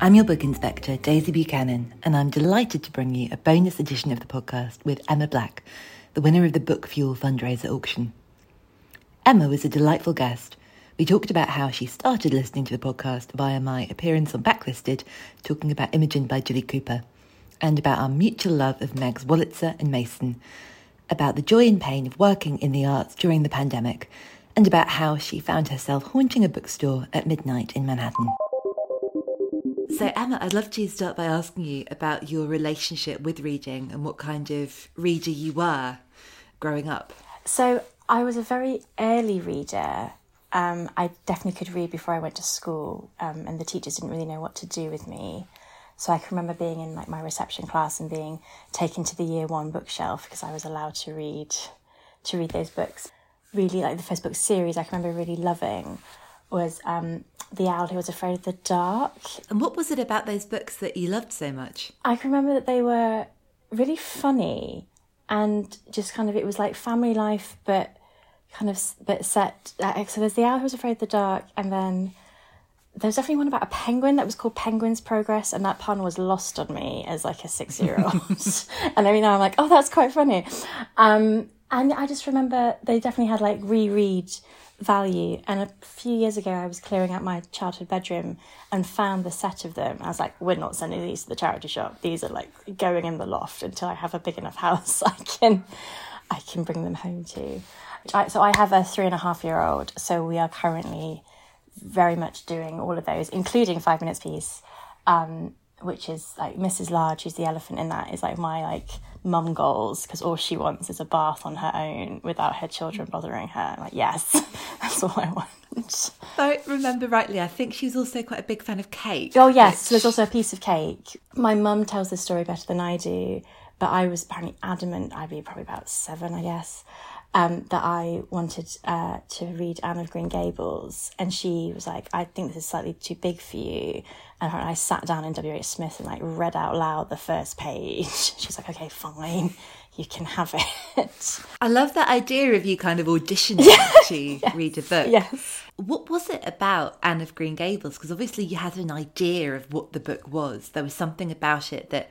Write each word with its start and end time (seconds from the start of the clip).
I'm 0.00 0.14
your 0.14 0.24
book 0.24 0.44
inspector, 0.44 0.96
Daisy 0.96 1.32
Buchanan, 1.32 1.92
and 2.04 2.16
I'm 2.16 2.30
delighted 2.30 2.84
to 2.84 2.92
bring 2.92 3.16
you 3.16 3.30
a 3.32 3.36
bonus 3.36 3.80
edition 3.80 4.12
of 4.12 4.20
the 4.20 4.26
podcast 4.26 4.78
with 4.84 5.00
Emma 5.10 5.26
Black, 5.26 5.64
the 6.14 6.20
winner 6.20 6.44
of 6.44 6.52
the 6.52 6.60
Book 6.60 6.86
Fuel 6.86 7.16
fundraiser 7.16 7.68
auction. 7.68 8.12
Emma 9.26 9.48
was 9.48 9.64
a 9.64 9.68
delightful 9.68 10.12
guest. 10.12 10.56
We 11.00 11.04
talked 11.04 11.32
about 11.32 11.48
how 11.48 11.70
she 11.70 11.86
started 11.86 12.32
listening 12.32 12.64
to 12.66 12.76
the 12.76 12.94
podcast 12.94 13.32
via 13.32 13.58
my 13.58 13.88
appearance 13.90 14.36
on 14.36 14.44
Backlisted, 14.44 15.02
talking 15.42 15.72
about 15.72 15.92
Imogen 15.92 16.26
by 16.28 16.42
Jilly 16.42 16.62
Cooper, 16.62 17.02
and 17.60 17.76
about 17.76 17.98
our 17.98 18.08
mutual 18.08 18.52
love 18.52 18.80
of 18.80 18.92
Megs 18.92 19.24
Wolitzer 19.24 19.74
and 19.80 19.90
Mason, 19.90 20.40
about 21.10 21.34
the 21.34 21.42
joy 21.42 21.66
and 21.66 21.80
pain 21.80 22.06
of 22.06 22.20
working 22.20 22.58
in 22.60 22.70
the 22.70 22.84
arts 22.84 23.16
during 23.16 23.42
the 23.42 23.48
pandemic, 23.48 24.08
and 24.54 24.68
about 24.68 24.90
how 24.90 25.16
she 25.16 25.40
found 25.40 25.68
herself 25.68 26.04
haunting 26.04 26.44
a 26.44 26.48
bookstore 26.48 27.08
at 27.12 27.26
midnight 27.26 27.72
in 27.72 27.84
Manhattan. 27.84 28.28
So, 29.96 30.12
Emma, 30.14 30.38
I'd 30.40 30.54
love 30.54 30.70
to 30.72 30.86
start 30.88 31.16
by 31.16 31.24
asking 31.24 31.64
you 31.64 31.84
about 31.90 32.30
your 32.30 32.46
relationship 32.46 33.20
with 33.20 33.40
reading 33.40 33.90
and 33.92 34.04
what 34.04 34.18
kind 34.18 34.50
of 34.50 34.88
reader 34.96 35.30
you 35.30 35.52
were 35.52 35.98
growing 36.60 36.88
up. 36.88 37.12
So, 37.44 37.82
I 38.08 38.22
was 38.22 38.36
a 38.36 38.42
very 38.42 38.82
early 38.98 39.40
reader. 39.40 40.12
Um, 40.52 40.90
I 40.96 41.10
definitely 41.26 41.58
could 41.58 41.74
read 41.74 41.90
before 41.90 42.14
I 42.14 42.18
went 42.18 42.36
to 42.36 42.42
school, 42.42 43.10
um, 43.20 43.46
and 43.46 43.58
the 43.58 43.64
teachers 43.64 43.96
didn't 43.96 44.10
really 44.10 44.24
know 44.24 44.40
what 44.40 44.54
to 44.56 44.66
do 44.66 44.90
with 44.90 45.06
me. 45.06 45.46
So 45.96 46.12
I 46.12 46.18
can 46.18 46.36
remember 46.36 46.54
being 46.54 46.80
in 46.80 46.94
like 46.94 47.08
my 47.08 47.20
reception 47.20 47.66
class 47.66 47.98
and 47.98 48.08
being 48.08 48.38
taken 48.70 49.02
to 49.02 49.16
the 49.16 49.24
year 49.24 49.46
one 49.48 49.72
bookshelf 49.72 50.24
because 50.24 50.44
I 50.44 50.52
was 50.52 50.64
allowed 50.64 50.94
to 50.96 51.12
read 51.12 51.54
to 52.24 52.38
read 52.38 52.50
those 52.50 52.70
books 52.70 53.10
really 53.52 53.80
like 53.80 53.96
the 53.96 54.02
first 54.02 54.22
book 54.22 54.34
series 54.34 54.76
I 54.76 54.84
can 54.84 54.98
remember 54.98 55.18
really 55.18 55.36
loving 55.36 55.98
was 56.50 56.80
um, 56.84 57.24
The 57.52 57.68
Owl 57.68 57.88
Who 57.88 57.96
Was 57.96 58.08
Afraid 58.08 58.34
of 58.34 58.42
the 58.42 58.52
Dark. 58.52 59.12
And 59.50 59.60
what 59.60 59.76
was 59.76 59.90
it 59.90 59.98
about 59.98 60.26
those 60.26 60.44
books 60.44 60.76
that 60.76 60.96
you 60.96 61.08
loved 61.08 61.32
so 61.32 61.52
much? 61.52 61.92
I 62.04 62.16
can 62.16 62.30
remember 62.30 62.54
that 62.54 62.66
they 62.66 62.82
were 62.82 63.26
really 63.70 63.96
funny 63.96 64.86
and 65.28 65.76
just 65.90 66.14
kind 66.14 66.28
of, 66.28 66.36
it 66.36 66.46
was 66.46 66.58
like 66.58 66.74
family 66.74 67.14
life, 67.14 67.56
but 67.64 67.96
kind 68.52 68.70
of, 68.70 68.82
but 69.04 69.24
set. 69.24 69.72
Uh, 69.80 70.04
so 70.06 70.20
there's 70.20 70.34
The 70.34 70.44
Owl 70.44 70.58
Who 70.58 70.64
Was 70.64 70.74
Afraid 70.74 70.92
of 70.92 70.98
the 70.98 71.06
Dark, 71.06 71.44
and 71.56 71.70
then 71.70 72.12
there 72.96 73.08
was 73.08 73.16
definitely 73.16 73.36
one 73.36 73.48
about 73.48 73.62
a 73.62 73.66
penguin 73.66 74.16
that 74.16 74.26
was 74.26 74.34
called 74.34 74.54
Penguin's 74.54 75.00
Progress, 75.00 75.52
and 75.52 75.64
that 75.64 75.78
pun 75.78 76.02
was 76.02 76.18
lost 76.18 76.58
on 76.58 76.72
me 76.74 77.04
as 77.06 77.24
like 77.24 77.44
a 77.44 77.48
six 77.48 77.78
year 77.78 77.96
old. 78.02 78.22
and 78.96 79.06
every 79.06 79.20
now 79.20 79.34
I'm 79.34 79.38
like, 79.38 79.54
oh, 79.58 79.68
that's 79.68 79.88
quite 79.88 80.12
funny. 80.12 80.46
Um, 80.96 81.50
and 81.70 81.92
I 81.92 82.06
just 82.06 82.26
remember 82.26 82.76
they 82.82 82.98
definitely 82.98 83.30
had 83.30 83.40
like 83.40 83.58
reread 83.62 84.30
value. 84.80 85.40
And 85.46 85.60
a 85.60 85.68
few 85.80 86.14
years 86.14 86.36
ago, 86.36 86.50
I 86.50 86.66
was 86.66 86.80
clearing 86.80 87.10
out 87.12 87.22
my 87.22 87.42
childhood 87.52 87.88
bedroom 87.88 88.38
and 88.70 88.86
found 88.86 89.24
the 89.24 89.30
set 89.30 89.64
of 89.64 89.74
them. 89.74 89.98
I 90.00 90.08
was 90.08 90.20
like, 90.20 90.40
we're 90.40 90.56
not 90.56 90.76
sending 90.76 91.02
these 91.02 91.24
to 91.24 91.30
the 91.30 91.36
charity 91.36 91.68
shop. 91.68 92.00
These 92.00 92.22
are 92.22 92.28
like 92.28 92.50
going 92.76 93.04
in 93.04 93.18
the 93.18 93.26
loft 93.26 93.62
until 93.62 93.88
I 93.88 93.94
have 93.94 94.14
a 94.14 94.18
big 94.18 94.38
enough 94.38 94.56
house 94.68 95.02
I 95.02 95.10
can, 95.24 95.64
I 96.30 96.40
can 96.40 96.62
bring 96.64 96.84
them 96.84 96.94
home 96.94 97.24
to. 97.24 97.60
So 98.28 98.40
I 98.40 98.56
have 98.56 98.72
a 98.72 98.84
three 98.84 99.04
and 99.06 99.14
a 99.14 99.18
half 99.18 99.44
year 99.44 99.60
old. 99.60 99.92
So 99.98 100.24
we 100.24 100.38
are 100.38 100.48
currently 100.48 101.22
very 101.82 102.16
much 102.16 102.46
doing 102.46 102.80
all 102.80 102.96
of 102.96 103.04
those, 103.04 103.28
including 103.28 103.80
Five 103.80 104.00
Minutes 104.00 104.20
Peace. 104.20 104.62
Um, 105.06 105.54
which 105.80 106.08
is 106.08 106.32
like 106.38 106.56
Mrs. 106.56 106.90
Large, 106.90 107.22
who's 107.22 107.34
the 107.34 107.44
elephant 107.44 107.78
in 107.78 107.88
that, 107.88 108.12
is 108.12 108.22
like 108.22 108.38
my 108.38 108.62
like 108.62 108.88
mum 109.24 109.54
goals 109.54 110.06
because 110.06 110.22
all 110.22 110.36
she 110.36 110.56
wants 110.56 110.90
is 110.90 111.00
a 111.00 111.04
bath 111.04 111.44
on 111.44 111.56
her 111.56 111.70
own 111.74 112.20
without 112.22 112.56
her 112.56 112.68
children 112.68 113.08
bothering 113.10 113.48
her. 113.48 113.74
I'm 113.76 113.80
like, 113.80 113.92
yes, 113.92 114.32
that's 114.82 115.02
all 115.02 115.12
I 115.16 115.30
want. 115.30 115.48
If 115.76 116.38
I 116.38 116.60
remember 116.66 117.06
rightly, 117.06 117.40
I 117.40 117.46
think 117.46 117.74
she 117.74 117.86
was 117.86 117.96
also 117.96 118.22
quite 118.22 118.40
a 118.40 118.44
big 118.44 118.62
fan 118.62 118.80
of 118.80 118.90
cake. 118.90 119.32
Oh 119.36 119.48
yes, 119.48 119.84
which... 119.84 119.90
there's 119.90 120.04
also 120.04 120.24
a 120.24 120.26
piece 120.26 120.52
of 120.52 120.60
cake. 120.60 121.20
My 121.34 121.54
mum 121.54 121.84
tells 121.84 122.10
this 122.10 122.20
story 122.20 122.44
better 122.44 122.66
than 122.66 122.80
I 122.80 122.96
do, 122.96 123.42
but 123.78 123.90
I 123.90 124.08
was 124.08 124.24
apparently 124.24 124.56
adamant. 124.62 125.14
I'd 125.14 125.30
be 125.30 125.42
probably 125.42 125.62
about 125.62 125.88
seven, 125.88 126.34
I 126.34 126.42
guess. 126.42 126.84
Um, 127.34 127.66
that 127.68 127.84
I 127.84 128.22
wanted 128.30 128.74
uh, 128.84 129.18
to 129.28 129.44
read 129.44 129.80
Anne 129.82 129.98
of 129.98 130.10
Green 130.10 130.28
Gables, 130.28 131.10
and 131.18 131.32
she 131.32 131.72
was 131.74 131.86
like, 131.86 132.08
"I 132.12 132.24
think 132.24 132.48
this 132.48 132.64
is 132.64 132.66
slightly 132.66 132.94
too 132.94 133.14
big 133.14 133.40
for 133.40 133.58
you." 133.58 134.02
And 134.40 134.52
I 134.52 134.74
sat 134.74 135.04
down 135.04 135.24
in 135.24 135.32
W. 135.32 135.52
H. 135.52 135.64
Smith 135.64 135.98
and 135.98 136.06
like 136.06 136.20
read 136.22 136.54
out 136.54 136.76
loud 136.76 137.10
the 137.10 137.16
first 137.16 137.58
page. 137.58 138.06
She's 138.38 138.56
like, 138.58 138.68
okay, 138.70 138.88
fine, 138.88 139.54
you 139.96 140.04
can 140.04 140.26
have 140.26 140.54
it. 140.96 141.40
I 141.60 141.66
love 141.66 141.94
that 141.94 142.08
idea 142.08 142.54
of 142.54 142.64
you 142.64 142.76
kind 142.76 143.00
of 143.00 143.06
auditioning 143.06 143.66
to 144.06 144.16
yes, 144.16 144.54
read 144.54 144.78
a 144.78 144.82
book. 144.82 145.08
Yes. 145.08 145.62
What 145.76 146.08
was 146.08 146.30
it 146.30 146.42
about 146.46 146.98
Anne 147.02 147.20
of 147.20 147.34
Green 147.34 147.56
Gables? 147.56 147.96
Because 147.96 148.12
obviously 148.12 148.44
you 148.44 148.56
had 148.56 148.76
an 148.76 148.92
idea 148.92 149.56
of 149.56 149.72
what 149.72 149.92
the 149.92 150.00
book 150.00 150.28
was. 150.28 150.68
There 150.70 150.84
was 150.84 150.94
something 150.94 151.32
about 151.32 151.72
it 151.72 151.90
that 151.90 152.10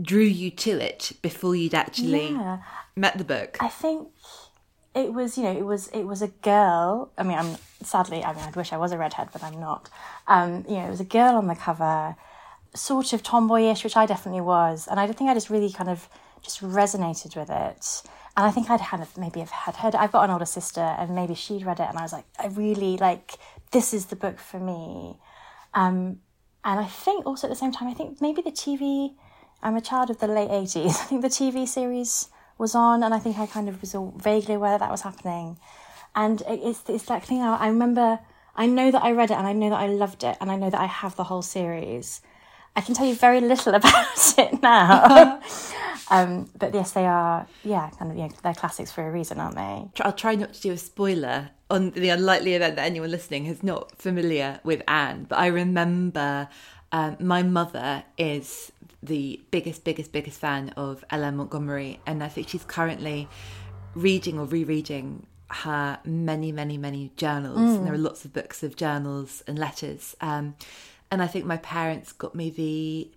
drew 0.00 0.22
you 0.22 0.50
to 0.50 0.70
it 0.70 1.12
before 1.22 1.54
you'd 1.54 1.74
actually 1.74 2.30
yeah. 2.30 2.58
met 2.96 3.18
the 3.18 3.24
book. 3.24 3.56
I 3.60 3.68
think 3.68 4.08
it 4.98 5.12
was 5.12 5.38
you 5.38 5.44
know 5.44 5.52
it 5.52 5.64
was 5.64 5.88
it 5.88 6.04
was 6.04 6.22
a 6.22 6.28
girl 6.28 7.10
i 7.16 7.22
mean 7.22 7.38
i'm 7.38 7.56
sadly 7.82 8.22
i 8.24 8.32
mean 8.32 8.44
i'd 8.44 8.56
wish 8.56 8.72
i 8.72 8.76
was 8.76 8.92
a 8.92 8.98
redhead 8.98 9.28
but 9.32 9.42
i'm 9.42 9.58
not. 9.60 9.88
Um 10.26 10.64
you 10.68 10.76
know 10.76 10.86
it 10.86 10.90
was 10.90 11.00
a 11.00 11.04
girl 11.04 11.36
on 11.36 11.46
the 11.46 11.54
cover 11.54 12.16
sort 12.74 13.12
of 13.12 13.22
tomboyish 13.22 13.84
which 13.84 13.96
i 13.96 14.04
definitely 14.06 14.40
was 14.40 14.86
and 14.88 15.00
i 15.00 15.06
think 15.06 15.30
i 15.30 15.34
just 15.34 15.50
really 15.50 15.72
kind 15.72 15.88
of 15.88 16.08
just 16.42 16.60
resonated 16.62 17.34
with 17.36 17.50
it. 17.50 18.02
And 18.36 18.46
i 18.46 18.50
think 18.50 18.70
i'd 18.70 18.80
of 19.00 19.16
maybe 19.16 19.40
have 19.40 19.50
had 19.50 19.76
heard 19.76 19.94
i've 19.94 20.12
got 20.12 20.24
an 20.24 20.30
older 20.30 20.44
sister 20.44 20.80
and 20.80 21.14
maybe 21.14 21.34
she'd 21.34 21.64
read 21.64 21.80
it 21.80 21.88
and 21.88 21.98
i 21.98 22.02
was 22.02 22.12
like 22.12 22.26
i 22.38 22.48
really 22.48 22.96
like 22.96 23.34
this 23.70 23.92
is 23.92 24.06
the 24.06 24.16
book 24.16 24.38
for 24.38 24.58
me. 24.58 25.18
Um 25.74 26.20
and 26.64 26.80
i 26.80 26.86
think 26.86 27.26
also 27.26 27.46
at 27.46 27.50
the 27.50 27.56
same 27.56 27.72
time 27.72 27.88
i 27.88 27.94
think 27.94 28.20
maybe 28.20 28.42
the 28.42 28.50
tv 28.50 29.14
i'm 29.62 29.76
a 29.76 29.80
child 29.80 30.10
of 30.10 30.18
the 30.18 30.26
late 30.26 30.50
80s 30.50 30.86
i 31.02 31.04
think 31.08 31.22
the 31.22 31.28
tv 31.28 31.66
series 31.66 32.28
was 32.58 32.74
on, 32.74 33.02
and 33.02 33.14
I 33.14 33.18
think 33.18 33.38
I 33.38 33.46
kind 33.46 33.68
of 33.68 33.80
was 33.80 33.94
all 33.94 34.12
vaguely 34.16 34.54
aware 34.54 34.72
that, 34.72 34.80
that 34.80 34.90
was 34.90 35.02
happening. 35.02 35.58
And 36.14 36.42
it's 36.46 36.82
it's 36.88 37.04
that 37.04 37.24
thing. 37.24 37.42
I 37.42 37.68
remember. 37.68 38.20
I 38.56 38.66
know 38.66 38.90
that 38.90 39.04
I 39.04 39.12
read 39.12 39.30
it, 39.30 39.34
and 39.34 39.46
I 39.46 39.52
know 39.52 39.70
that 39.70 39.78
I 39.78 39.86
loved 39.86 40.24
it, 40.24 40.36
and 40.40 40.50
I 40.50 40.56
know 40.56 40.68
that 40.68 40.80
I 40.80 40.86
have 40.86 41.14
the 41.14 41.24
whole 41.24 41.42
series. 41.42 42.20
I 42.74 42.80
can 42.80 42.94
tell 42.94 43.06
you 43.06 43.14
very 43.14 43.40
little 43.40 43.74
about 43.80 44.38
it 44.38 44.62
now. 44.62 45.40
um, 46.10 46.48
but 46.58 46.74
yes, 46.74 46.92
they 46.92 47.06
are, 47.06 47.46
yeah, 47.64 47.90
kind 47.98 48.10
of, 48.10 48.16
you 48.16 48.24
know, 48.24 48.30
they're 48.42 48.54
classics 48.54 48.92
for 48.92 49.06
a 49.06 49.10
reason, 49.10 49.40
aren't 49.40 49.56
they? 49.56 50.02
I'll 50.02 50.12
try 50.12 50.34
not 50.34 50.54
to 50.54 50.60
do 50.60 50.72
a 50.72 50.76
spoiler 50.76 51.50
on 51.70 51.90
the 51.90 52.08
unlikely 52.08 52.54
event 52.54 52.76
that 52.76 52.86
anyone 52.86 53.10
listening 53.10 53.46
is 53.46 53.62
not 53.62 54.00
familiar 54.00 54.60
with 54.64 54.82
Anne, 54.88 55.26
but 55.28 55.38
I 55.38 55.48
remember 55.48 56.48
um, 56.92 57.16
my 57.20 57.42
mother 57.42 58.04
is 58.16 58.72
the 59.02 59.40
biggest, 59.50 59.84
biggest, 59.84 60.12
biggest 60.12 60.40
fan 60.40 60.70
of 60.76 61.04
L. 61.10 61.24
M. 61.24 61.36
Montgomery, 61.36 62.00
and 62.06 62.22
I 62.22 62.28
think 62.28 62.48
she's 62.48 62.64
currently 62.64 63.28
reading 63.94 64.38
or 64.38 64.44
rereading 64.44 65.26
her 65.50 65.98
many, 66.04 66.52
many, 66.52 66.76
many 66.76 67.10
journals. 67.16 67.58
And 67.58 67.86
there 67.86 67.94
are 67.94 67.98
lots 67.98 68.24
of 68.24 68.32
books 68.32 68.62
of 68.62 68.76
journals 68.76 69.42
and 69.46 69.58
letters. 69.58 70.14
Um, 70.20 70.56
and 71.10 71.22
I 71.22 71.26
think 71.26 71.46
my 71.46 71.56
parents 71.58 72.12
got 72.12 72.34
me 72.34 72.50
the. 72.50 73.10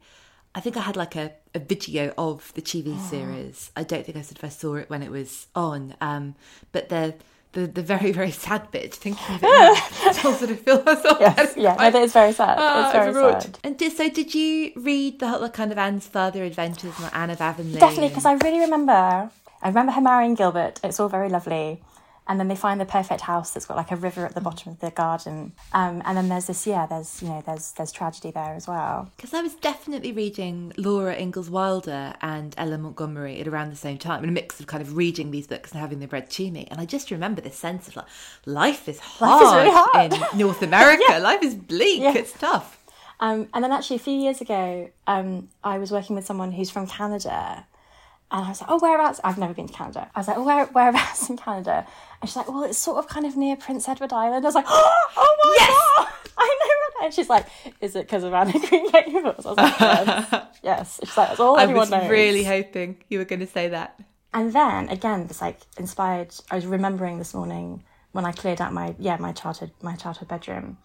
I 0.53 0.59
think 0.59 0.75
I 0.75 0.81
had 0.81 0.97
like 0.97 1.15
a, 1.15 1.31
a 1.55 1.59
video 1.59 2.13
of 2.17 2.53
the 2.55 2.61
TV 2.61 2.99
series. 2.99 3.71
I 3.75 3.83
don't 3.83 4.05
think 4.05 4.17
I 4.17 4.21
said 4.21 4.37
if 4.37 4.43
I 4.43 4.49
saw 4.49 4.75
it 4.75 4.89
when 4.89 5.01
it 5.01 5.09
was 5.09 5.47
on. 5.55 5.95
Um, 6.01 6.35
but 6.73 6.89
the 6.89 7.15
the 7.53 7.67
the 7.67 7.81
very 7.81 8.11
very 8.11 8.31
sad 8.31 8.71
bit, 8.71 8.93
thinking 8.93 9.35
of 9.35 9.43
it, 9.43 9.47
now, 9.47 10.11
still 10.11 10.33
sort 10.33 10.51
of 10.51 10.59
feel 10.59 10.81
myself. 10.83 11.17
Yes, 11.19 11.53
yeah, 11.57 11.75
no, 11.75 11.91
that 11.91 12.01
is 12.01 12.13
very 12.13 12.33
sad. 12.33 12.57
Ah, 12.59 12.83
it's 12.85 12.93
very 12.93 13.09
overwrought. 13.09 13.43
sad. 13.43 13.59
And 13.63 13.77
did, 13.77 13.91
so, 13.91 14.09
did 14.09 14.33
you 14.33 14.71
read 14.75 15.19
the 15.19 15.27
whole 15.29 15.49
kind 15.49 15.71
of 15.71 15.77
Anne's 15.77 16.07
further 16.07 16.43
adventures, 16.43 16.97
like 16.99 17.15
Anne 17.15 17.29
of 17.29 17.41
Avonlea? 17.41 17.79
Definitely, 17.79 18.09
because 18.09 18.25
I 18.25 18.33
really 18.33 18.59
remember. 18.59 19.29
I 19.63 19.67
remember 19.67 19.91
her 19.91 20.01
marrying 20.01 20.33
Gilbert. 20.35 20.79
It's 20.83 20.99
all 20.99 21.07
very 21.09 21.29
lovely. 21.29 21.81
And 22.27 22.39
then 22.39 22.47
they 22.47 22.55
find 22.55 22.79
the 22.79 22.85
perfect 22.85 23.21
house 23.21 23.51
that's 23.51 23.65
got 23.65 23.75
like 23.75 23.91
a 23.91 23.95
river 23.95 24.25
at 24.25 24.35
the 24.35 24.41
bottom 24.41 24.71
of 24.71 24.79
the 24.79 24.91
garden. 24.91 25.51
Um, 25.73 26.01
and 26.05 26.15
then 26.15 26.29
there's 26.29 26.45
this, 26.45 26.65
yeah, 26.65 26.85
there's 26.85 27.21
you 27.21 27.27
know, 27.27 27.43
there's 27.45 27.71
there's 27.73 27.91
tragedy 27.91 28.31
there 28.31 28.53
as 28.53 28.67
well. 28.67 29.09
Because 29.17 29.33
I 29.33 29.41
was 29.41 29.55
definitely 29.55 30.11
reading 30.13 30.71
Laura 30.77 31.15
Ingalls 31.19 31.49
Wilder 31.49 32.13
and 32.21 32.53
L. 32.57 32.71
M. 32.73 32.83
Montgomery 32.83 33.41
at 33.41 33.47
around 33.47 33.71
the 33.71 33.75
same 33.75 33.97
time, 33.97 34.23
in 34.23 34.29
a 34.29 34.33
mix 34.33 34.59
of 34.59 34.67
kind 34.67 34.81
of 34.81 34.95
reading 34.95 35.31
these 35.31 35.47
books 35.47 35.71
and 35.71 35.81
having 35.81 35.99
them 35.99 36.09
read 36.11 36.29
to 36.29 36.51
me. 36.51 36.67
And 36.71 36.79
I 36.79 36.85
just 36.85 37.11
remember 37.11 37.41
this 37.41 37.57
sense 37.57 37.87
of 37.87 37.95
like, 37.97 38.05
life 38.45 38.87
is 38.87 38.99
hard, 38.99 39.31
Life 39.31 39.47
is 39.47 39.53
really 39.53 40.19
hard. 40.21 40.33
in 40.33 40.37
North 40.39 40.61
America. 40.71 41.19
Life 41.19 41.41
is 41.43 41.55
bleak. 41.55 42.01
Yeah. 42.01 42.13
It's 42.15 42.33
tough. 42.33 42.77
Um, 43.19 43.49
and 43.53 43.63
then 43.63 43.71
actually 43.71 43.97
a 43.97 43.99
few 43.99 44.17
years 44.17 44.41
ago, 44.41 44.89
um, 45.05 45.49
I 45.63 45.79
was 45.79 45.91
working 45.91 46.15
with 46.15 46.25
someone 46.25 46.51
who's 46.51 46.69
from 46.71 46.87
Canada. 46.87 47.65
And 48.31 48.45
I 48.45 48.49
was 48.49 48.61
like, 48.61 48.69
oh, 48.69 48.79
whereabouts? 48.79 49.19
I've 49.23 49.37
never 49.37 49.53
been 49.53 49.67
to 49.67 49.73
Canada. 49.73 50.09
I 50.15 50.19
was 50.19 50.27
like, 50.27 50.37
oh, 50.37 50.45
where, 50.45 50.65
whereabouts 50.67 51.29
in 51.29 51.37
Canada? 51.37 51.85
And 52.21 52.29
she's 52.29 52.37
like, 52.37 52.47
well, 52.47 52.63
it's 52.63 52.77
sort 52.77 52.97
of 52.97 53.07
kind 53.07 53.25
of 53.25 53.35
near 53.35 53.57
Prince 53.57 53.89
Edward 53.89 54.13
Island. 54.13 54.45
I 54.45 54.47
was 54.47 54.55
like, 54.55 54.65
oh 54.67 54.95
oh 55.17 55.37
my 55.43 55.55
Yes! 55.59 55.69
God, 55.97 56.07
I 56.37 56.57
know 56.59 56.99
that. 56.99 57.05
And 57.05 57.13
she's 57.13 57.29
like, 57.29 57.45
is 57.81 57.95
it 57.95 58.07
because 58.07 58.23
of 58.23 58.33
Anna 58.33 58.53
Green 58.69 58.89
Gables? 58.89 59.45
I 59.45 59.49
was 59.49 59.57
like, 59.57 59.79
yes. 59.79 60.47
yes. 60.63 60.99
She's 61.03 61.17
like, 61.17 61.27
that's 61.29 61.39
all 61.39 61.57
I 61.57 61.63
everyone 61.63 61.89
was 61.89 62.09
really 62.09 62.43
hoping 62.43 62.97
you 63.09 63.19
were 63.19 63.25
going 63.25 63.41
to 63.41 63.47
say 63.47 63.67
that. 63.67 63.99
And 64.33 64.53
then 64.53 64.87
again, 64.87 65.27
it's 65.29 65.41
like 65.41 65.59
inspired. 65.77 66.33
I 66.49 66.55
was 66.55 66.65
remembering 66.65 67.17
this 67.17 67.33
morning 67.33 67.83
when 68.13 68.23
I 68.25 68.31
cleared 68.31 68.61
out 68.61 68.71
my 68.71 68.95
yeah 68.97 69.17
my 69.17 69.33
childhood 69.33 69.71
my 69.81 69.95
childhood 69.95 70.29
bedroom. 70.29 70.77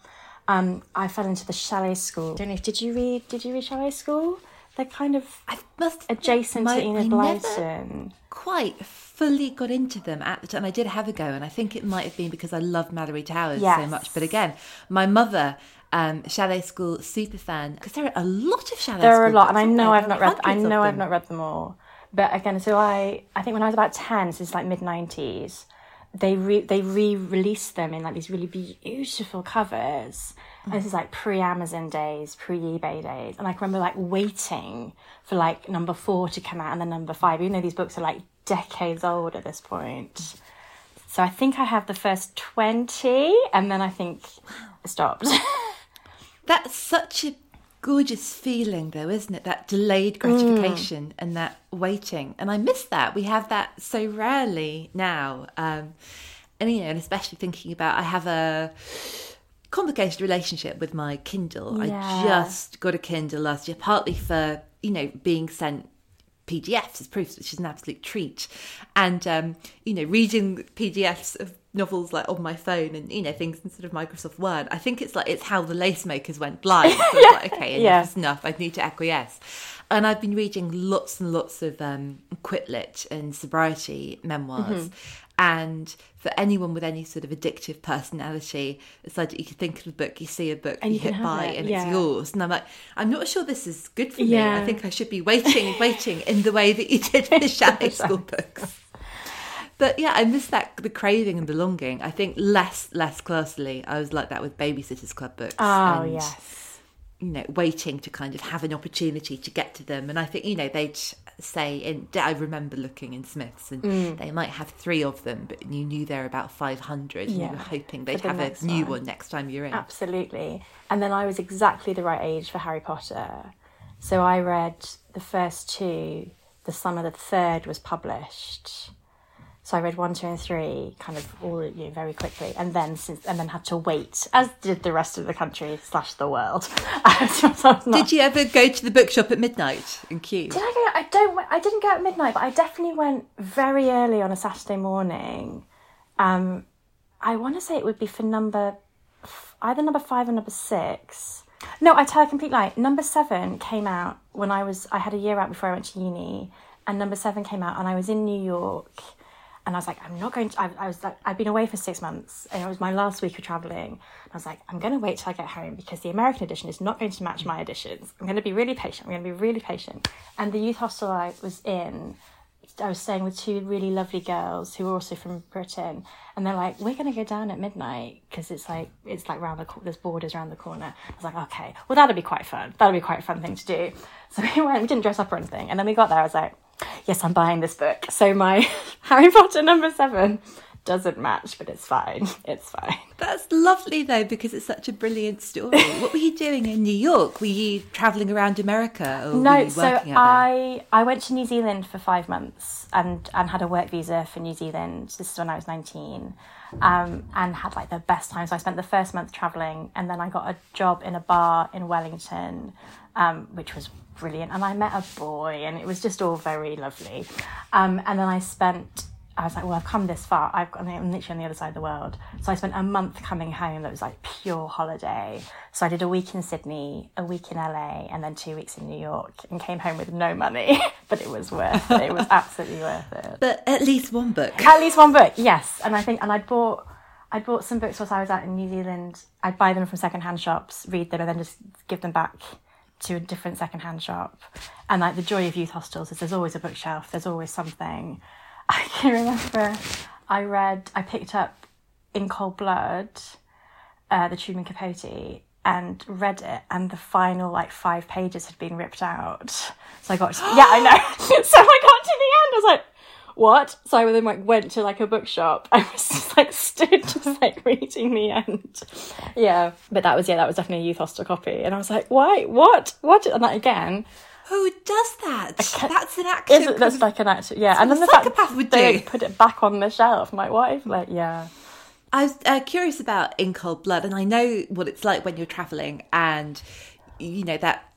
Um, 0.49 0.83
I 0.95 1.07
fell 1.07 1.25
into 1.25 1.45
the 1.45 1.53
chalet 1.53 1.95
school. 1.95 2.35
don't 2.35 2.49
know 2.49 2.55
if 2.55 2.63
did 2.63 2.81
you 2.81 2.93
read 2.93 3.27
did 3.29 3.45
you 3.45 3.53
read 3.53 3.63
chalet 3.63 3.91
school? 3.91 4.39
They're 4.77 4.85
kind 4.85 5.15
of 5.15 5.41
I 5.47 5.57
must 5.79 6.05
adjacent 6.07 6.63
my- 6.63 6.79
to 6.79 6.85
Enid 6.85 7.11
Blyton. 7.11 8.11
quite 8.29 8.85
fully 8.85 9.49
got 9.49 9.71
into 9.71 9.99
them 9.99 10.21
at 10.21 10.41
the 10.41 10.47
time. 10.47 10.63
I 10.63 10.69
did 10.69 10.85
have 10.85 11.07
a 11.07 11.11
go, 11.13 11.25
and 11.25 11.43
I 11.43 11.49
think 11.49 11.75
it 11.75 11.83
might 11.83 12.03
have 12.03 12.15
been 12.15 12.29
because 12.29 12.53
I 12.53 12.59
loved 12.59 12.91
Malory 12.91 13.25
Towers 13.25 13.61
so 13.61 13.87
much. 13.87 14.13
But 14.13 14.21
again, 14.21 14.53
my 14.87 15.07
mother, 15.07 15.57
um, 15.91 16.23
Chalet 16.27 16.61
School 16.61 16.99
super 17.01 17.39
fan, 17.39 17.73
because 17.73 17.93
there 17.93 18.05
are 18.05 18.11
a 18.15 18.23
lot 18.23 18.71
of 18.71 18.79
Chalet 18.79 19.01
There 19.01 19.15
are 19.15 19.25
a 19.25 19.31
lot, 19.31 19.49
and 19.49 19.57
I 19.57 19.65
know? 19.65 19.91
I've 19.91 20.07
not 20.07 20.19
read. 20.19 20.39
I 20.43 20.53
know 20.53 20.83
I've 20.83 20.97
not 20.97 21.09
read 21.09 21.27
them 21.27 21.41
all. 21.41 21.77
But 22.13 22.33
again, 22.35 22.59
so 22.59 22.77
I 22.77 23.23
I 23.35 23.41
think 23.41 23.55
when 23.55 23.63
I 23.63 23.65
was 23.65 23.73
about 23.73 23.93
ten, 23.93 24.31
since 24.31 24.53
like 24.53 24.67
mid 24.67 24.83
nineties, 24.83 25.65
they 26.13 26.35
re 26.35 26.61
they 26.61 26.81
re 26.81 27.15
released 27.15 27.75
them 27.75 27.95
in 27.95 28.03
like 28.03 28.13
these 28.13 28.29
really 28.29 28.45
beautiful 28.47 29.41
covers. 29.41 30.35
And 30.71 30.79
this 30.79 30.85
is 30.85 30.93
like 30.93 31.11
pre 31.11 31.39
Amazon 31.39 31.89
days, 31.89 32.35
pre 32.35 32.59
eBay 32.59 33.01
days, 33.01 33.35
and 33.39 33.47
I 33.47 33.53
can 33.53 33.61
remember 33.61 33.79
like 33.79 33.93
waiting 33.95 34.93
for 35.23 35.35
like 35.35 35.69
number 35.69 35.93
four 35.93 36.27
to 36.29 36.41
come 36.41 36.59
out 36.59 36.73
and 36.73 36.81
then 36.81 36.89
number 36.89 37.13
five, 37.13 37.41
even 37.41 37.53
though 37.53 37.61
these 37.61 37.73
books 37.73 37.97
are 37.97 38.01
like 38.01 38.19
decades 38.45 39.03
old 39.03 39.35
at 39.35 39.43
this 39.43 39.61
point. 39.61 40.35
So 41.07 41.23
I 41.23 41.29
think 41.29 41.57
I 41.57 41.63
have 41.63 41.87
the 41.87 41.93
first 41.93 42.35
twenty, 42.35 43.33
and 43.53 43.71
then 43.71 43.81
I 43.81 43.89
think 43.89 44.23
it 44.83 44.89
stopped. 44.89 45.27
That's 46.45 46.75
such 46.75 47.23
a 47.23 47.35
gorgeous 47.81 48.33
feeling, 48.33 48.89
though, 48.89 49.09
isn't 49.09 49.33
it? 49.33 49.45
That 49.45 49.67
delayed 49.67 50.19
gratification 50.19 51.13
and 51.17 51.35
that 51.37 51.59
waiting. 51.71 52.35
And 52.37 52.51
I 52.51 52.57
miss 52.57 52.83
that. 52.85 53.15
We 53.15 53.23
have 53.23 53.47
that 53.49 53.81
so 53.81 54.05
rarely 54.05 54.89
now. 54.93 55.47
Um, 55.55 55.93
and, 56.59 56.71
you 56.71 56.79
know, 56.79 56.87
and 56.87 56.99
especially 56.99 57.37
thinking 57.37 57.71
about, 57.71 57.97
I 57.97 58.01
have 58.01 58.27
a 58.27 58.71
complicated 59.71 60.21
relationship 60.21 60.79
with 60.79 60.93
my 60.93 61.17
Kindle. 61.17 61.81
I 61.81 61.87
just 62.23 62.79
got 62.79 62.95
a 62.95 62.97
Kindle 62.97 63.41
last 63.41 63.67
year, 63.67 63.75
partly 63.79 64.13
for, 64.13 64.61
you 64.81 64.91
know, 64.91 65.11
being 65.23 65.49
sent 65.49 65.89
PDFs 66.47 67.01
as 67.01 67.07
proofs, 67.07 67.37
which 67.37 67.51
is 67.53 67.59
an 67.59 67.65
absolute 67.65 68.01
treat. 68.01 68.47
And 68.95 69.27
um, 69.27 69.55
you 69.85 69.93
know, 69.93 70.03
reading 70.03 70.57
PDFs 70.75 71.39
of 71.39 71.53
novels 71.73 72.11
like 72.11 72.27
on 72.27 72.41
my 72.41 72.55
phone 72.55 72.95
and 72.95 73.11
you 73.11 73.21
know 73.21 73.31
things 73.31 73.59
instead 73.63 73.85
of 73.85 73.91
Microsoft 73.91 74.39
Word. 74.39 74.67
I 74.71 74.77
think 74.77 75.01
it's 75.01 75.15
like 75.15 75.27
it's 75.29 75.43
how 75.43 75.61
the 75.61 75.73
lace 75.75 76.05
makers 76.05 76.39
went 76.39 76.61
blind. 76.61 76.93
So 76.93 77.03
it's 77.13 77.33
like, 77.33 77.53
okay, 77.53 77.75
enough 77.75 77.83
Yeah. 77.83 78.01
is 78.03 78.15
enough. 78.17 78.41
I 78.45 78.55
need 78.57 78.73
to 78.75 78.81
acquiesce. 78.83 79.39
And 79.91 80.07
I've 80.07 80.19
been 80.21 80.35
reading 80.35 80.69
lots 80.73 81.19
and 81.19 81.31
lots 81.31 81.61
of 81.61 81.81
um, 81.81 82.19
quit 82.43 82.67
lit 82.69 83.05
and 83.11 83.35
sobriety 83.35 84.19
memoirs. 84.23 84.85
Mm-hmm. 84.89 85.23
And 85.39 85.95
for 86.27 86.37
anyone 86.37 86.73
with 86.73 86.83
any 86.83 87.05
sort 87.05 87.23
of 87.23 87.31
addictive 87.31 87.81
personality, 87.81 88.79
it's 89.05 89.17
like 89.17 89.37
you 89.37 89.45
can 89.45 89.55
think 89.55 89.79
of 89.79 89.87
a 89.87 89.91
book, 89.91 90.19
you 90.19 90.27
see 90.27 90.51
a 90.51 90.57
book, 90.57 90.77
And 90.81 90.93
you 90.93 90.99
you 90.99 91.11
hit 91.11 91.23
buy, 91.23 91.45
it, 91.45 91.59
and 91.59 91.69
yeah. 91.69 91.83
it's 91.83 91.91
yours. 91.91 92.33
And 92.33 92.43
I'm 92.43 92.49
like, 92.49 92.65
I'm 92.97 93.09
not 93.09 93.27
sure 93.29 93.45
this 93.45 93.65
is 93.65 93.87
good 93.89 94.13
for 94.13 94.21
me. 94.21 94.37
I 94.37 94.65
think 94.65 94.83
I 94.83 94.89
should 94.89 95.09
be 95.09 95.21
waiting 95.21 95.73
waiting 95.79 96.19
in 96.21 96.41
the 96.41 96.51
way 96.51 96.73
that 96.73 96.89
you 96.89 96.99
did 96.99 97.29
with 97.29 97.43
the 97.43 97.47
Chalet 97.59 97.91
School 97.91 98.17
books. 98.17 98.81
But 99.77 99.99
yeah, 99.99 100.13
I 100.15 100.25
miss 100.25 100.47
that 100.47 100.75
the 100.77 100.89
craving 100.89 101.37
and 101.37 101.47
the 101.47 101.53
longing. 101.53 102.01
I 102.01 102.11
think 102.11 102.33
less 102.37 102.89
less 102.91 103.21
closely. 103.21 103.85
I 103.85 103.99
was 103.99 104.11
like 104.11 104.29
that 104.29 104.41
with 104.41 104.57
Babysitters 104.57 105.15
Club 105.15 105.37
books. 105.37 105.55
Oh 105.59 106.01
and, 106.01 106.13
yes. 106.13 106.66
You 107.19 107.29
know, 107.29 107.45
waiting 107.49 107.97
to 108.01 108.11
kind 108.11 108.35
of 108.35 108.41
have 108.41 108.63
an 108.63 108.73
opportunity 108.73 109.37
to 109.37 109.49
get 109.49 109.73
to 109.75 109.83
them. 109.83 110.09
And 110.11 110.19
I 110.19 110.25
think 110.25 110.45
you 110.45 110.55
know 110.55 110.69
they'd 110.69 110.99
say 111.39 111.77
in. 111.77 112.07
I 112.13 112.33
remember 112.33 112.77
looking 112.77 113.13
in 113.15 113.23
Smiths, 113.23 113.71
and 113.71 113.81
Mm. 113.81 114.17
they 114.19 114.29
might 114.31 114.49
have 114.49 114.69
three 114.69 115.03
of 115.03 115.23
them, 115.23 115.45
but 115.49 115.63
you 115.71 115.83
knew 115.83 116.05
there 116.05 116.19
were 116.21 116.27
about 116.27 116.51
five 116.51 116.79
hundred. 116.79 117.29
and 117.29 117.37
Yeah, 117.39 117.45
you 117.45 117.51
were 117.53 117.57
hoping 117.57 118.05
they'd 118.05 118.19
the 118.19 118.27
have 118.27 118.39
a 118.39 118.65
new 118.65 118.81
one. 118.83 118.89
one 118.91 119.03
next 119.05 119.29
time 119.29 119.49
you're 119.49 119.65
in. 119.65 119.73
Absolutely. 119.73 120.63
And 120.91 121.01
then 121.01 121.11
I 121.11 121.25
was 121.25 121.39
exactly 121.39 121.93
the 121.93 122.03
right 122.03 122.21
age 122.21 122.51
for 122.51 122.59
Harry 122.59 122.81
Potter. 122.81 123.53
So 123.99 124.21
I 124.21 124.39
read 124.39 124.87
the 125.13 125.19
first 125.19 125.71
two 125.71 126.29
the 126.65 126.71
summer 126.71 127.01
the 127.01 127.09
third 127.11 127.65
was 127.65 127.79
published. 127.79 128.91
So 129.67 129.75
I 129.75 129.81
read 129.81 129.97
one, 129.97 130.13
two, 130.13 130.27
and 130.27 130.39
three, 130.39 130.95
kind 130.97 131.17
of 131.17 131.43
all 131.43 131.61
you 131.61 131.83
know, 131.83 131.89
very 131.89 132.13
quickly, 132.13 132.53
and 132.55 132.73
then 132.73 132.95
since 132.95 133.25
and 133.25 133.37
then 133.37 133.49
had 133.49 133.65
to 133.65 133.75
wait, 133.75 134.25
as 134.31 134.47
did 134.61 134.81
the 134.81 134.93
rest 134.93 135.17
of 135.17 135.25
the 135.25 135.33
country 135.33 135.77
slash 135.83 136.13
the 136.13 136.29
world. 136.29 136.63
So 137.35 137.71
not- 137.71 137.83
Did 137.91 138.13
you 138.13 138.21
ever 138.21 138.45
go 138.45 138.69
to 138.69 138.85
the 138.85 138.91
bookshop 138.91 139.29
at 139.29 139.39
midnight 139.39 139.99
in 140.09 140.21
queue? 140.21 140.47
Did 140.47 140.61
I 140.61 140.71
go? 140.73 140.99
I 141.01 141.05
don't. 141.11 141.45
I 141.51 141.59
didn't 141.59 141.83
go 141.83 141.91
at 141.91 142.01
midnight, 142.01 142.33
but 142.35 142.43
I 142.43 142.49
definitely 142.51 142.95
went 142.95 143.25
very 143.37 143.89
early 143.89 144.21
on 144.21 144.31
a 144.31 144.37
Saturday 144.37 144.77
morning. 144.77 145.65
Um, 146.17 146.65
I 147.19 147.35
want 147.35 147.55
to 147.55 147.59
say 147.61 147.75
it 147.75 147.83
would 147.83 147.99
be 147.99 148.07
for 148.07 148.23
number 148.23 148.77
either 149.61 149.81
number 149.81 149.99
five 149.99 150.29
or 150.29 150.31
number 150.31 150.49
six. 150.51 151.43
No, 151.81 151.93
I 151.93 152.05
tell 152.05 152.23
a 152.23 152.27
complete 152.27 152.51
lie. 152.53 152.71
Number 152.77 153.03
seven 153.03 153.59
came 153.59 153.85
out 153.85 154.17
when 154.31 154.49
I 154.49 154.63
was. 154.63 154.87
I 154.93 154.99
had 154.99 155.13
a 155.13 155.17
year 155.17 155.37
out 155.37 155.49
before 155.49 155.67
I 155.67 155.73
went 155.73 155.83
to 155.91 155.99
uni, 155.99 156.53
and 156.87 156.97
number 156.97 157.17
seven 157.17 157.43
came 157.43 157.63
out, 157.63 157.77
and 157.77 157.85
I 157.85 157.95
was 157.95 158.07
in 158.07 158.23
New 158.23 158.41
York. 158.41 159.01
And 159.67 159.75
I 159.75 159.79
was 159.79 159.87
like, 159.87 160.01
I'm 160.01 160.17
not 160.17 160.31
going 160.31 160.47
to. 160.47 160.61
I, 160.61 160.69
I 160.79 160.87
was 160.87 161.03
like, 161.03 161.17
I've 161.25 161.37
been 161.37 161.47
away 161.47 161.65
for 161.67 161.75
six 161.75 162.01
months, 162.01 162.47
and 162.53 162.63
it 162.63 162.67
was 162.67 162.79
my 162.79 162.93
last 162.93 163.21
week 163.21 163.37
of 163.37 163.43
traveling. 163.43 163.99
I 164.31 164.33
was 164.33 164.45
like, 164.45 164.59
I'm 164.69 164.79
going 164.79 164.93
to 164.93 164.99
wait 164.99 165.17
till 165.17 165.31
I 165.31 165.33
get 165.33 165.45
home 165.45 165.75
because 165.75 165.99
the 165.99 166.09
American 166.09 166.45
edition 166.45 166.69
is 166.69 166.79
not 166.79 166.99
going 166.99 167.11
to 167.11 167.23
match 167.23 167.43
my 167.43 167.59
editions. 167.59 168.13
I'm 168.21 168.27
going 168.27 168.37
to 168.37 168.41
be 168.41 168.53
really 168.53 168.75
patient. 168.75 169.07
I'm 169.07 169.11
going 169.11 169.23
to 169.23 169.29
be 169.29 169.33
really 169.33 169.59
patient. 169.59 170.07
And 170.37 170.53
the 170.53 170.59
youth 170.59 170.77
hostel 170.77 171.09
I 171.11 171.33
was 171.43 171.61
in, 171.65 172.15
I 172.81 172.87
was 172.87 172.97
staying 172.97 173.25
with 173.25 173.37
two 173.37 173.59
really 173.59 173.91
lovely 173.91 174.21
girls 174.21 174.73
who 174.73 174.85
were 174.85 174.93
also 174.93 175.15
from 175.15 175.43
Britain, 175.51 176.05
and 176.37 176.47
they're 176.47 176.55
like, 176.55 176.79
"We're 176.79 176.93
going 176.93 177.11
to 177.11 177.11
go 177.11 177.25
down 177.25 177.51
at 177.51 177.59
midnight 177.59 178.21
because 178.29 178.51
it's 178.51 178.69
like 178.69 178.89
it's 179.05 179.27
like 179.27 179.41
round 179.41 179.59
the 179.59 179.65
cor- 179.65 179.83
there's 179.83 179.97
borders 179.97 180.33
around 180.33 180.49
the 180.49 180.55
corner." 180.55 180.93
I 181.09 181.13
was 181.13 181.25
like, 181.25 181.35
"Okay, 181.35 181.73
well 181.89 181.97
that'll 181.97 182.15
be 182.15 182.21
quite 182.21 182.45
fun. 182.45 182.73
That'll 182.77 182.93
be 182.93 183.01
quite 183.01 183.19
a 183.19 183.21
fun 183.21 183.41
thing 183.41 183.55
to 183.55 183.65
do." 183.65 183.91
So 184.31 184.43
we 184.55 184.61
went. 184.61 184.81
We 184.81 184.87
didn't 184.87 185.01
dress 185.01 185.19
up 185.19 185.29
or 185.29 185.35
anything, 185.35 185.69
and 185.69 185.77
then 185.77 185.85
we 185.85 185.93
got 185.93 186.07
there. 186.07 186.19
I 186.19 186.23
was 186.23 186.33
like, 186.33 186.53
"Yes, 187.05 187.23
I'm 187.23 187.33
buying 187.33 187.59
this 187.59 187.75
book." 187.75 188.05
So 188.09 188.33
my 188.33 188.67
Harry 189.01 189.31
Potter 189.31 189.61
number 189.61 189.91
seven 189.91 190.39
doesn't 190.85 191.17
match, 191.17 191.57
but 191.57 191.67
it's 191.67 191.85
fine. 191.85 192.25
It's 192.45 192.69
fine. 192.69 192.97
That's 193.17 193.45
lovely 193.51 194.03
though, 194.03 194.23
because 194.23 194.53
it's 194.53 194.65
such 194.65 194.87
a 194.87 194.93
brilliant 194.93 195.41
story. 195.41 195.77
what 195.99 196.13
were 196.13 196.19
you 196.19 196.35
doing 196.35 196.65
in 196.65 196.81
New 196.81 196.95
York? 196.95 197.41
Were 197.41 197.47
you 197.47 197.81
travelling 197.91 198.31
around 198.31 198.57
America? 198.57 199.23
Or 199.25 199.33
were 199.33 199.41
No, 199.41 199.57
you 199.57 199.69
so 199.69 199.81
working 199.81 200.13
out 200.13 200.15
there? 200.15 200.17
I 200.17 200.85
I 200.93 201.03
went 201.03 201.23
to 201.23 201.33
New 201.33 201.45
Zealand 201.45 201.85
for 201.87 201.97
five 201.97 202.29
months 202.29 202.87
and 202.93 203.29
and 203.33 203.49
had 203.49 203.61
a 203.61 203.67
work 203.67 203.89
visa 203.89 204.25
for 204.31 204.39
New 204.39 204.53
Zealand. 204.53 205.09
This 205.17 205.31
is 205.33 205.37
when 205.37 205.49
I 205.49 205.55
was 205.55 205.67
nineteen, 205.67 206.35
um, 206.81 207.25
and 207.35 207.53
had 207.55 207.75
like 207.75 207.89
the 207.89 207.99
best 207.99 208.31
time. 208.31 208.47
So 208.47 208.55
I 208.55 208.59
spent 208.59 208.77
the 208.77 208.83
first 208.95 209.13
month 209.13 209.33
traveling, 209.33 209.91
and 209.93 210.09
then 210.09 210.21
I 210.21 210.29
got 210.29 210.49
a 210.49 210.55
job 210.73 211.03
in 211.03 211.15
a 211.15 211.19
bar 211.19 211.69
in 211.73 211.89
Wellington, 211.89 212.71
um, 213.15 213.47
which 213.51 213.75
was 213.75 213.89
brilliant. 214.19 214.51
And 214.51 214.63
I 214.63 214.73
met 214.73 214.93
a 214.93 215.03
boy, 215.19 215.63
and 215.65 215.77
it 215.77 215.85
was 215.85 216.01
just 216.01 216.21
all 216.21 216.35
very 216.35 216.75
lovely. 216.75 217.25
Um, 217.73 218.01
and 218.05 218.19
then 218.19 218.27
I 218.27 218.39
spent. 218.39 219.05
I 219.39 219.43
was 219.43 219.53
like, 219.53 219.65
well, 219.65 219.73
I've 219.73 219.85
come 219.85 220.07
this 220.07 220.25
far. 220.25 220.49
I've 220.51 220.71
got, 220.71 220.87
I'm 220.87 221.11
literally 221.11 221.33
on 221.33 221.37
the 221.37 221.45
other 221.45 221.53
side 221.53 221.67
of 221.67 221.73
the 221.75 221.81
world. 221.81 222.17
So 222.41 222.51
I 222.51 222.55
spent 222.55 222.73
a 222.75 222.81
month 222.81 223.21
coming 223.21 223.51
home 223.51 223.83
that 223.83 223.91
was 223.91 224.01
like 224.01 224.19
pure 224.23 224.67
holiday. 224.67 225.43
So 225.71 225.85
I 225.85 225.89
did 225.89 226.01
a 226.01 226.07
week 226.07 226.33
in 226.33 226.41
Sydney, 226.41 227.11
a 227.15 227.23
week 227.23 227.51
in 227.51 227.57
LA, 227.57 228.07
and 228.09 228.23
then 228.23 228.33
two 228.33 228.55
weeks 228.55 228.79
in 228.79 228.87
New 228.89 228.99
York 228.99 229.35
and 229.51 229.61
came 229.61 229.77
home 229.77 229.99
with 229.99 230.11
no 230.11 230.33
money. 230.33 230.81
but 231.07 231.21
it 231.21 231.29
was 231.29 231.51
worth 231.51 231.91
it. 231.91 232.01
It 232.01 232.13
was 232.13 232.25
absolutely 232.31 232.79
worth 232.79 233.13
it. 233.13 233.37
But 233.39 233.61
at 233.67 233.81
least 233.83 234.11
one 234.11 234.31
book. 234.31 234.59
At 234.59 234.79
least 234.79 234.97
one 234.97 235.13
book, 235.13 235.33
yes. 235.35 235.81
And 235.85 235.95
I 235.95 236.01
think, 236.01 236.23
and 236.23 236.31
I'd 236.31 236.47
bought, 236.47 236.87
I'd 237.31 237.45
bought 237.45 237.63
some 237.63 237.77
books 237.77 237.99
whilst 237.99 238.11
I 238.11 238.21
was 238.21 238.31
out 238.31 238.43
in 238.43 238.55
New 238.55 238.69
Zealand. 238.71 239.21
I'd 239.43 239.59
buy 239.59 239.73
them 239.73 239.85
from 239.85 239.99
secondhand 239.99 240.41
shops, 240.41 240.87
read 240.89 241.11
them, 241.11 241.21
and 241.21 241.29
then 241.29 241.37
just 241.37 241.57
give 241.87 242.01
them 242.01 242.11
back 242.11 242.41
to 243.01 243.15
a 243.15 243.19
different 243.19 243.57
secondhand 243.57 244.01
shop. 244.01 244.41
And 244.89 245.01
like 245.01 245.15
the 245.15 245.21
joy 245.21 245.47
of 245.47 245.55
youth 245.55 245.71
hostels 245.71 246.11
is 246.11 246.19
there's 246.19 246.33
always 246.33 246.55
a 246.55 246.59
bookshelf, 246.59 247.11
there's 247.11 247.27
always 247.27 247.51
something. 247.51 248.21
I 248.69 248.81
can 248.81 249.13
remember 249.13 249.77
I 250.29 250.43
read, 250.43 250.91
I 250.93 251.01
picked 251.01 251.33
up 251.33 251.65
In 252.13 252.27
Cold 252.27 252.57
Blood, 252.57 253.09
uh, 254.11 254.27
the 254.27 254.35
Truman 254.35 254.65
Capote, 254.65 255.41
and 255.63 256.03
read 256.07 256.41
it, 256.41 256.61
and 256.69 256.89
the 256.89 256.97
final 256.97 257.51
like 257.51 257.71
five 257.71 258.07
pages 258.07 258.45
had 258.45 258.57
been 258.57 258.75
ripped 258.75 259.01
out. 259.01 259.49
So 259.49 260.13
I 260.13 260.17
got, 260.17 260.33
to, 260.33 260.41
yeah, 260.55 260.65
I 260.67 260.79
know. 260.79 261.15
so 261.43 261.59
I 261.59 261.79
got 261.81 262.03
to 262.03 262.15
the 262.17 262.31
end, 262.35 262.51
I 262.51 262.55
was 262.55 262.63
like, 262.63 262.81
what? 263.37 263.75
So 263.85 263.97
I 263.97 264.11
then 264.11 264.23
like 264.23 264.45
went 264.45 264.71
to 264.71 264.83
like 264.83 264.99
a 264.99 265.07
bookshop. 265.07 265.67
I 265.73 265.79
was 265.91 266.07
just 266.07 266.35
like 266.37 266.51
stood 266.51 267.03
just 267.03 267.41
like 267.41 267.63
reading 267.65 268.13
the 268.13 268.31
end. 268.31 268.81
Yeah, 269.35 269.71
but 269.91 270.03
that 270.03 270.15
was 270.15 270.27
yeah, 270.27 270.35
that 270.37 270.47
was 270.47 270.55
definitely 270.55 270.85
a 270.85 270.87
youth 270.87 270.97
hostel 270.97 271.25
copy, 271.25 271.63
and 271.63 271.73
I 271.73 271.77
was 271.77 271.89
like, 271.89 272.07
why? 272.09 272.43
What? 272.45 272.95
What? 273.01 273.25
And 273.25 273.43
that 273.43 273.55
again, 273.55 274.05
Who 274.49 274.71
does 274.85 275.17
that? 275.25 275.53
That's 275.57 276.17
an 276.17 276.25
is 276.49 276.67
it, 276.67 276.77
that's 276.77 276.99
like 276.99 277.19
an 277.19 277.27
actual 277.27 277.57
yeah. 277.57 277.81
And 277.81 277.91
then 277.91 277.99
the 277.99 278.07
fact 278.07 278.25
psychopath 278.25 278.55
would 278.55 278.71
they 278.71 278.99
do. 278.99 279.03
put 279.03 279.21
it 279.21 279.37
back 279.37 279.61
on 279.61 279.81
the 279.81 279.89
shelf. 279.89 280.31
I'm 280.31 280.37
like? 280.37 280.77
If, 280.77 280.85
like 280.85 281.09
yeah. 281.11 281.47
I 282.13 282.23
was 282.23 282.37
uh, 282.45 282.61
curious 282.61 283.01
about 283.01 283.37
In 283.37 283.53
Cold 283.53 283.83
Blood, 283.83 284.05
and 284.05 284.15
I 284.15 284.23
know 284.23 284.63
what 284.69 284.87
it's 284.87 285.03
like 285.03 285.25
when 285.25 285.35
you're 285.35 285.45
traveling, 285.45 286.03
and 286.13 286.61
you 287.19 287.43
know 287.43 287.57
that 287.57 287.91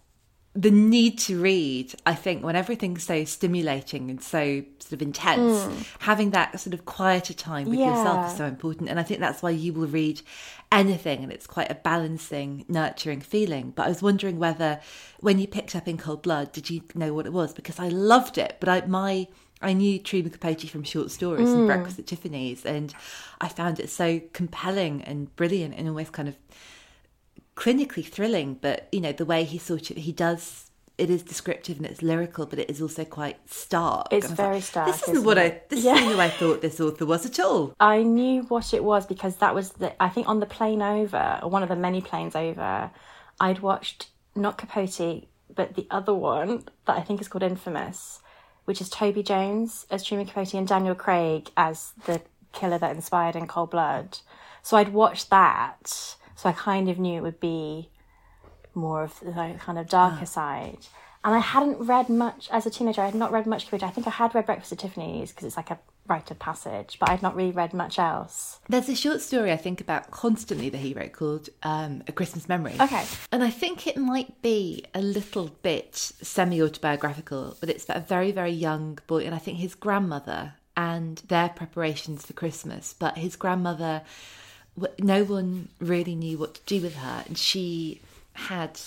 the 0.55 0.71
need 0.71 1.17
to 1.17 1.41
read. 1.41 1.95
I 2.05 2.15
think 2.15 2.43
when 2.43 2.57
everything's 2.57 3.05
so 3.05 3.25
stimulating 3.25 4.11
and 4.11 4.21
so 4.21 4.65
sort 4.81 4.95
of 4.95 5.03
intense, 5.03 5.59
mm. 5.59 5.97
having 6.01 6.31
that 6.31 6.59
sort 6.59 6.75
of 6.75 6.85
quieter 6.85 7.35
time 7.35 7.69
with 7.71 7.79
yourself 7.79 8.33
is 8.33 8.37
so 8.37 8.47
important. 8.47 8.89
And 8.89 8.99
I 8.99 9.05
think 9.05 9.21
that's 9.21 9.43
why 9.43 9.51
you 9.51 9.73
will 9.73 9.87
read 9.87 10.21
anything, 10.73 11.23
and 11.23 11.33
it's 11.33 11.47
quite 11.47 11.71
a 11.71 11.77
balancing, 11.77 12.65
nurturing 12.69 13.21
feeling. 13.21 13.73
But 13.75 13.87
I 13.87 13.89
was 13.89 14.03
wondering 14.03 14.39
whether, 14.39 14.81
when 15.21 15.39
you 15.39 15.47
picked 15.47 15.77
up 15.77 15.87
In 15.87 15.99
Cold 15.99 16.23
Blood, 16.23 16.51
did 16.53 16.69
you 16.69 16.83
know 16.95 17.15
what 17.15 17.27
it 17.27 17.33
was? 17.33 17.53
Because 17.53 17.79
I 17.79 17.89
loved 17.89 18.37
it, 18.37 18.57
but 18.59 18.69
I 18.69 18.87
my 18.87 19.29
I 19.63 19.73
knew 19.75 19.99
Truman 19.99 20.31
Capote 20.31 20.69
from 20.69 20.85
short 20.85 21.11
stories 21.11 21.51
and 21.51 21.61
mm. 21.61 21.67
Breakfast 21.67 21.99
at 21.99 22.07
Tiffany's, 22.07 22.65
and 22.65 22.93
I 23.41 23.49
found 23.49 23.79
it 23.79 23.91
so 23.91 24.21
compelling 24.33 25.03
and 25.03 25.35
brilliant 25.37 25.75
and 25.77 25.87
almost 25.87 26.13
kind 26.13 26.29
of 26.29 26.37
clinically 27.61 28.05
thrilling. 28.05 28.55
But 28.55 28.89
you 28.91 29.01
know, 29.01 29.13
the 29.13 29.25
way 29.27 29.45
he 29.45 29.59
sort 29.59 29.91
of 29.91 29.97
he 29.99 30.13
does 30.13 30.71
it 30.99 31.09
is 31.09 31.23
descriptive 31.23 31.79
and 31.79 31.87
it's 31.87 32.03
lyrical, 32.03 32.45
but 32.45 32.59
it 32.59 32.69
is 32.69 32.83
also 32.83 33.05
quite 33.07 33.39
stark. 33.49 34.09
It's 34.11 34.29
And 34.29 34.39
I 34.39 34.43
was 34.43 34.47
very 34.49 34.55
like, 34.57 34.65
stark, 34.65 34.87
This 34.87 35.03
isn't 35.03 35.15
isn't 35.15 35.27
what 35.27 35.39
I 35.39 35.63
this 35.69 35.85
Yeah. 35.85 35.95
isn't 35.95 36.13
who 36.13 36.21
I 36.21 36.29
thought 36.29 36.61
this 36.61 36.81
author 36.81 37.07
was 37.07 37.25
at 37.25 37.41
all. 37.41 37.75
I 37.81 38.03
knew 38.03 38.43
what 38.43 38.75
it 38.75 38.85
was 38.85 39.07
because 39.07 39.37
that 39.37 39.55
was 39.55 39.71
the 39.73 39.91
I 40.03 40.09
think 40.09 40.29
on 40.29 40.41
the 40.41 40.47
plane 40.47 40.83
over, 40.83 41.39
or 41.43 41.49
one 41.49 41.63
of 41.63 41.69
the 41.69 41.77
many 41.77 42.01
planes 42.01 42.37
over, 42.37 42.91
I'd 43.41 43.61
watched 43.61 44.09
not 44.35 44.59
Capote, 44.59 45.25
but 45.55 45.75
the 45.75 45.87
other 45.91 46.15
one 46.15 46.65
that 46.85 46.99
I 46.99 47.01
think 47.01 47.21
is 47.21 47.29
called 47.29 47.43
Infamous, 47.43 48.21
which 48.67 48.81
is 48.81 48.91
Toby 48.91 49.23
Jones 49.23 49.87
as 49.91 50.05
Truman 50.05 50.27
Capote 50.27 50.55
and 50.55 50.69
Daniel 50.69 50.95
Craig 50.95 51.51
as 51.57 51.93
the 52.07 52.21
killer 52.53 52.79
that 52.79 52.95
inspired 52.95 53.37
in 53.37 53.47
Cold 53.47 53.71
Blood. 53.71 54.19
So 54.63 54.77
I'd 54.77 54.93
watched 54.93 55.31
that, 55.31 56.17
so 56.41 56.49
I 56.49 56.53
kind 56.53 56.89
of 56.89 56.99
knew 56.99 57.19
it 57.19 57.23
would 57.23 57.39
be 57.39 57.91
more 58.75 59.03
of 59.03 59.21
the 59.21 59.33
like, 59.33 59.61
kind 59.61 59.79
of 59.79 59.91
darker 59.91 60.25
side. 60.25 60.87
And 61.23 61.35
I 61.35 61.39
hadn't 61.39 61.87
read 61.87 62.09
much 62.09 62.49
as 62.51 62.65
a 62.65 62.71
teenager. 62.71 63.03
I 63.03 63.07
had 63.07 63.15
not 63.15 63.31
read 63.31 63.47
much 63.47 63.67
Capote. 63.67 63.83
I 63.83 63.91
think 63.91 64.07
I 64.07 64.11
had 64.11 64.35
read 64.35 64.47
Breakfast 64.47 64.73
at 64.73 64.79
Tiffany's 64.79 65.33
because 65.33 65.45
it's 65.45 65.59
like 65.59 65.71
a 65.71 65.79
rite 66.07 66.31
of 66.31 66.39
passage, 66.39 66.97
but 66.99 67.11
I'd 67.11 67.21
not 67.21 67.37
really 67.37 67.51
read 67.51 67.75
much 67.75 67.99
else. 67.99 68.59
There's 68.71 68.89
a 68.89 68.97
short 68.97 69.21
story 69.21 69.53
I 69.53 69.59
think 69.59 69.83
about 69.83 70.11
constantly 70.13 70.71
that 70.71 70.79
he 70.79 70.95
wrote 70.95 71.13
called 71.13 71.51
um, 71.63 72.03
A 72.09 72.13
Christmas 72.13 72.49
Memory. 72.49 72.75
Okay. 72.81 73.05
And 73.31 73.45
I 73.45 73.51
think 73.51 73.87
it 73.87 73.99
might 73.99 74.41
be 74.41 74.87
a 74.95 75.03
little 75.03 75.51
bit 75.61 75.95
semi 75.95 76.63
autobiographical, 76.63 77.59
but 77.61 77.69
it's 77.69 77.85
about 77.85 77.99
a 77.99 78.01
very, 78.01 78.33
very 78.33 78.53
young 78.53 78.99
boy, 79.07 79.27
and 79.27 79.35
I 79.35 79.39
think 79.39 79.59
his 79.59 79.75
grandmother 79.75 80.55
and 80.75 81.19
their 81.29 81.51
preparations 81.51 82.25
for 82.25 82.33
Christmas. 82.33 82.95
But 82.99 83.19
his 83.19 83.37
grandmother, 83.37 84.01
no 84.99 85.25
one 85.25 85.69
really 85.81 86.15
knew 86.15 86.39
what 86.39 86.55
to 86.55 86.61
do 86.67 86.81
with 86.81 86.97
her, 86.97 87.25
and 87.27 87.37
she 87.37 88.01
had. 88.35 88.81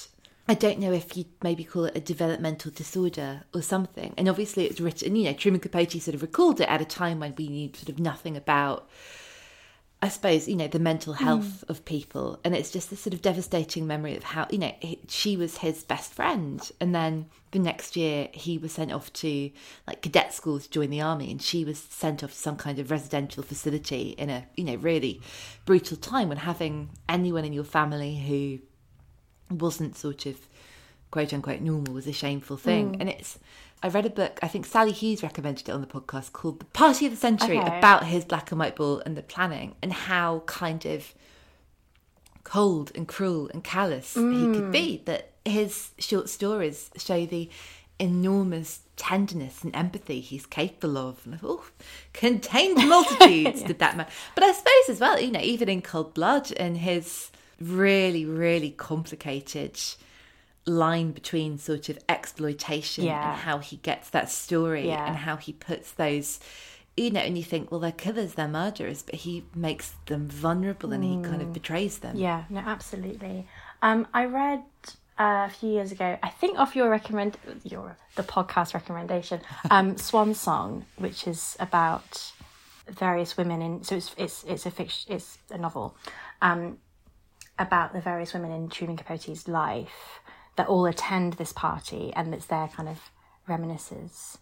I 0.45 0.55
don't 0.55 0.79
know 0.79 0.91
if 0.91 1.15
you'd 1.15 1.27
maybe 1.41 1.63
call 1.63 1.85
it 1.85 1.95
a 1.95 2.01
developmental 2.01 2.69
disorder 2.69 3.43
or 3.53 3.61
something. 3.61 4.13
And 4.17 4.27
obviously, 4.27 4.65
it's 4.65 4.81
written, 4.81 5.15
you 5.15 5.23
know, 5.23 5.33
Truman 5.33 5.61
Capote 5.61 6.01
sort 6.01 6.15
of 6.15 6.21
recalled 6.21 6.59
it 6.59 6.67
at 6.67 6.81
a 6.81 6.85
time 6.85 7.21
when 7.21 7.33
we 7.37 7.47
knew 7.47 7.69
sort 7.73 7.87
of 7.87 7.97
nothing 7.97 8.35
about 8.35 8.89
I 10.03 10.09
suppose 10.09 10.49
you 10.49 10.57
know 10.57 10.67
the 10.67 10.79
mental 10.79 11.13
hmm. 11.13 11.23
health 11.23 11.63
of 11.69 11.85
people, 11.85 12.37
and 12.43 12.53
it's 12.53 12.71
just 12.71 12.89
this 12.89 12.99
sort 12.99 13.13
of 13.13 13.21
devastating 13.21 13.87
memory 13.87 14.17
of 14.17 14.23
how 14.23 14.47
you 14.49 14.57
know 14.57 14.75
he, 14.81 14.99
she 15.07 15.37
was 15.37 15.59
his 15.59 15.85
best 15.85 16.13
friend, 16.13 16.69
and 16.81 16.93
then 16.93 17.27
the 17.51 17.59
next 17.59 17.95
year 17.95 18.27
he 18.33 18.57
was 18.57 18.73
sent 18.73 18.91
off 18.91 19.13
to 19.13 19.49
like 19.87 20.01
cadet 20.01 20.33
school 20.33 20.59
to 20.59 20.69
join 20.69 20.89
the 20.89 20.99
army, 20.99 21.31
and 21.31 21.41
she 21.41 21.63
was 21.63 21.79
sent 21.79 22.21
off 22.21 22.31
to 22.31 22.37
some 22.37 22.57
kind 22.57 22.79
of 22.79 22.91
residential 22.91 23.43
facility 23.43 24.09
in 24.17 24.29
a 24.29 24.45
you 24.57 24.65
know 24.65 24.75
really 24.75 25.21
brutal 25.63 25.95
time 25.95 26.27
when 26.27 26.37
having 26.39 26.89
anyone 27.07 27.45
in 27.45 27.53
your 27.53 27.63
family 27.63 28.17
who 28.17 29.55
wasn't 29.55 29.95
sort 29.95 30.25
of 30.25 30.35
quote 31.11 31.31
unquote 31.31 31.61
normal 31.61 31.93
was 31.93 32.07
a 32.07 32.11
shameful 32.11 32.57
thing, 32.57 32.95
hmm. 32.95 32.99
and 32.99 33.09
it's. 33.09 33.39
I 33.83 33.89
read 33.89 34.05
a 34.05 34.09
book, 34.09 34.39
I 34.41 34.47
think 34.47 34.65
Sali 34.65 34.93
Hughes 34.93 35.21
recommended 35.21 35.67
it 35.67 35.71
on 35.71 35.81
the 35.81 35.87
podcast 35.87 36.31
called 36.31 36.59
The 36.59 36.65
Party 36.65 37.05
of 37.05 37.11
the 37.11 37.17
Century 37.17 37.59
Okay. 37.59 37.77
about 37.77 38.05
his 38.05 38.23
black 38.23 38.49
and 38.51 38.59
white 38.59 38.77
ball 38.77 39.03
and 39.05 39.17
the 39.17 39.21
planning 39.21 39.75
and 39.81 39.91
how 39.91 40.43
kind 40.45 40.85
of 40.85 41.13
cold 42.45 42.93
and 42.95 43.07
cruel 43.07 43.49
and 43.53 43.61
callous 43.61 44.13
he 44.13 44.21
could 44.21 44.71
be. 44.71 44.99
Mm. 44.99 45.05
That 45.05 45.31
his 45.43 45.91
short 45.99 46.29
stories 46.29 46.91
show 46.95 47.25
the 47.25 47.49
enormous 47.99 48.79
tenderness 48.95 49.63
and 49.63 49.75
empathy 49.75 50.21
he's 50.21 50.45
capable 50.45 50.97
of. 50.97 51.19
And 51.25 51.39
oh, 51.43 51.65
contained 52.13 52.77
multitudes 52.87 53.63
did 53.63 53.79
that 53.79 53.97
man. 53.97 54.07
But 54.33 54.45
I 54.45 54.53
suppose 54.53 54.89
as 54.89 54.99
well, 55.01 55.19
you 55.19 55.31
know, 55.31 55.41
even 55.41 55.67
in 55.67 55.81
Cold 55.81 56.13
Blood 56.13 56.53
and 56.53 56.77
his 56.77 57.31
really, 57.59 58.25
really 58.25 58.71
complicated 58.71 59.77
line 60.65 61.11
between 61.11 61.57
sort 61.57 61.89
of 61.89 61.99
exploitation 62.07 63.03
Yeah. 63.03 63.31
and 63.33 63.41
how 63.41 63.57
he 63.59 63.77
gets 63.77 64.09
that 64.11 64.29
story 64.31 64.87
Yeah. 64.87 65.05
and 65.07 65.15
how 65.17 65.35
he 65.37 65.53
puts 65.53 65.91
those 65.91 66.39
you 66.95 67.09
know 67.09 67.19
and 67.21 67.37
you 67.37 67.43
think 67.43 67.71
well 67.71 67.79
they're 67.79 67.91
killers 67.91 68.35
they're 68.35 68.47
murderers 68.47 69.01
but 69.01 69.15
he 69.15 69.43
makes 69.55 69.93
them 70.05 70.27
vulnerable 70.27 70.93
and 70.93 71.03
he 71.03 71.15
kind 71.27 71.41
of 71.41 71.51
betrays 71.51 71.97
them 71.99 72.15
Yeah, 72.15 72.43
no, 72.49 72.59
absolutely. 72.59 73.47
Um, 73.81 74.07
I 74.13 74.25
read 74.25 74.63
uh, 75.19 75.47
a 75.47 75.49
few 75.49 75.69
years 75.69 75.91
ago, 75.91 76.17
I 76.23 76.29
think 76.29 76.57
off 76.57 76.75
your 76.75 76.89
recommend 76.89 77.37
your 77.63 77.97
the 78.15 78.23
podcast 78.23 78.73
recommendation, 78.73 79.41
um, 79.71 79.97
Swan 79.97 80.33
Song, 80.33 80.85
which 80.97 81.27
is 81.27 81.55
about 81.59 82.31
various 82.87 83.37
women 83.37 83.61
in. 83.61 83.83
So 83.83 83.95
it's 83.95 84.13
it's 84.17 84.43
it's 84.45 84.65
a 84.65 84.71
fiction, 84.71 85.13
it's 85.13 85.37
a 85.51 85.57
novel, 85.57 85.95
um, 86.41 86.77
about 87.59 87.93
the 87.93 88.01
various 88.01 88.33
women 88.33 88.51
in 88.51 88.69
Truman 88.69 88.97
Capote's 88.97 89.47
life 89.47 90.19
that 90.55 90.67
all 90.67 90.85
attend 90.85 91.33
this 91.33 91.53
party, 91.53 92.11
and 92.15 92.33
it's 92.33 92.45
their 92.45 92.67
kind 92.67 92.87
of 92.89 92.99
reminiscences. 93.47 94.37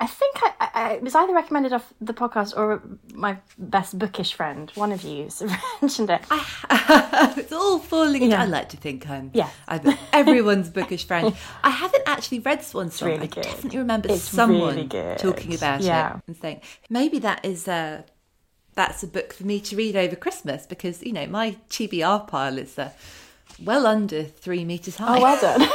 I 0.00 0.08
think 0.08 0.36
I, 0.42 0.52
I, 0.60 0.70
I- 0.74 0.92
it 0.94 1.02
was 1.02 1.14
either 1.14 1.32
recommended 1.32 1.72
off 1.72 1.92
the 2.00 2.12
podcast 2.12 2.56
or 2.56 2.82
my 3.14 3.36
best 3.56 3.96
bookish 3.96 4.34
friend. 4.34 4.70
One 4.74 4.90
of 4.90 5.02
you 5.04 5.28
mentioned 5.80 6.10
it. 6.10 6.20
it's 7.38 7.52
all 7.52 7.78
falling 7.78 8.30
Yeah. 8.30 8.42
I 8.42 8.46
like 8.46 8.68
to 8.70 8.76
think 8.76 9.08
I'm 9.08 9.30
Yeah. 9.34 9.48
I'm 9.68 9.96
everyone's 10.12 10.68
bookish 10.68 11.06
friend. 11.06 11.34
I 11.62 11.70
haven't 11.70 12.02
actually 12.06 12.40
read 12.40 12.64
Swan 12.64 12.90
Song. 12.90 13.08
really 13.10 13.22
I 13.24 13.26
good. 13.26 13.44
definitely 13.44 13.78
remember 13.78 14.08
It's 14.10 14.22
someone 14.22 14.74
really 14.90 15.16
talking 15.16 15.54
about 15.54 15.82
Yeah. 15.82 16.16
it 16.16 16.22
and 16.26 16.36
saying 16.36 16.60
maybe 16.90 17.20
that 17.20 17.44
is 17.44 17.68
a 17.68 18.04
that's 18.74 19.04
a 19.04 19.06
book 19.06 19.32
for 19.32 19.44
me 19.46 19.60
to 19.60 19.76
read 19.76 19.94
over 19.94 20.16
Christmas 20.16 20.66
because 20.66 21.04
you 21.04 21.12
know 21.12 21.26
my 21.28 21.56
TBR 21.70 22.26
pile 22.26 22.58
is 22.58 22.76
uh, 22.80 22.90
well 23.62 23.86
under 23.86 24.24
three 24.24 24.64
meters 24.64 24.96
high. 24.96 25.18
Oh, 25.18 25.22
well 25.22 25.40
done. 25.40 25.68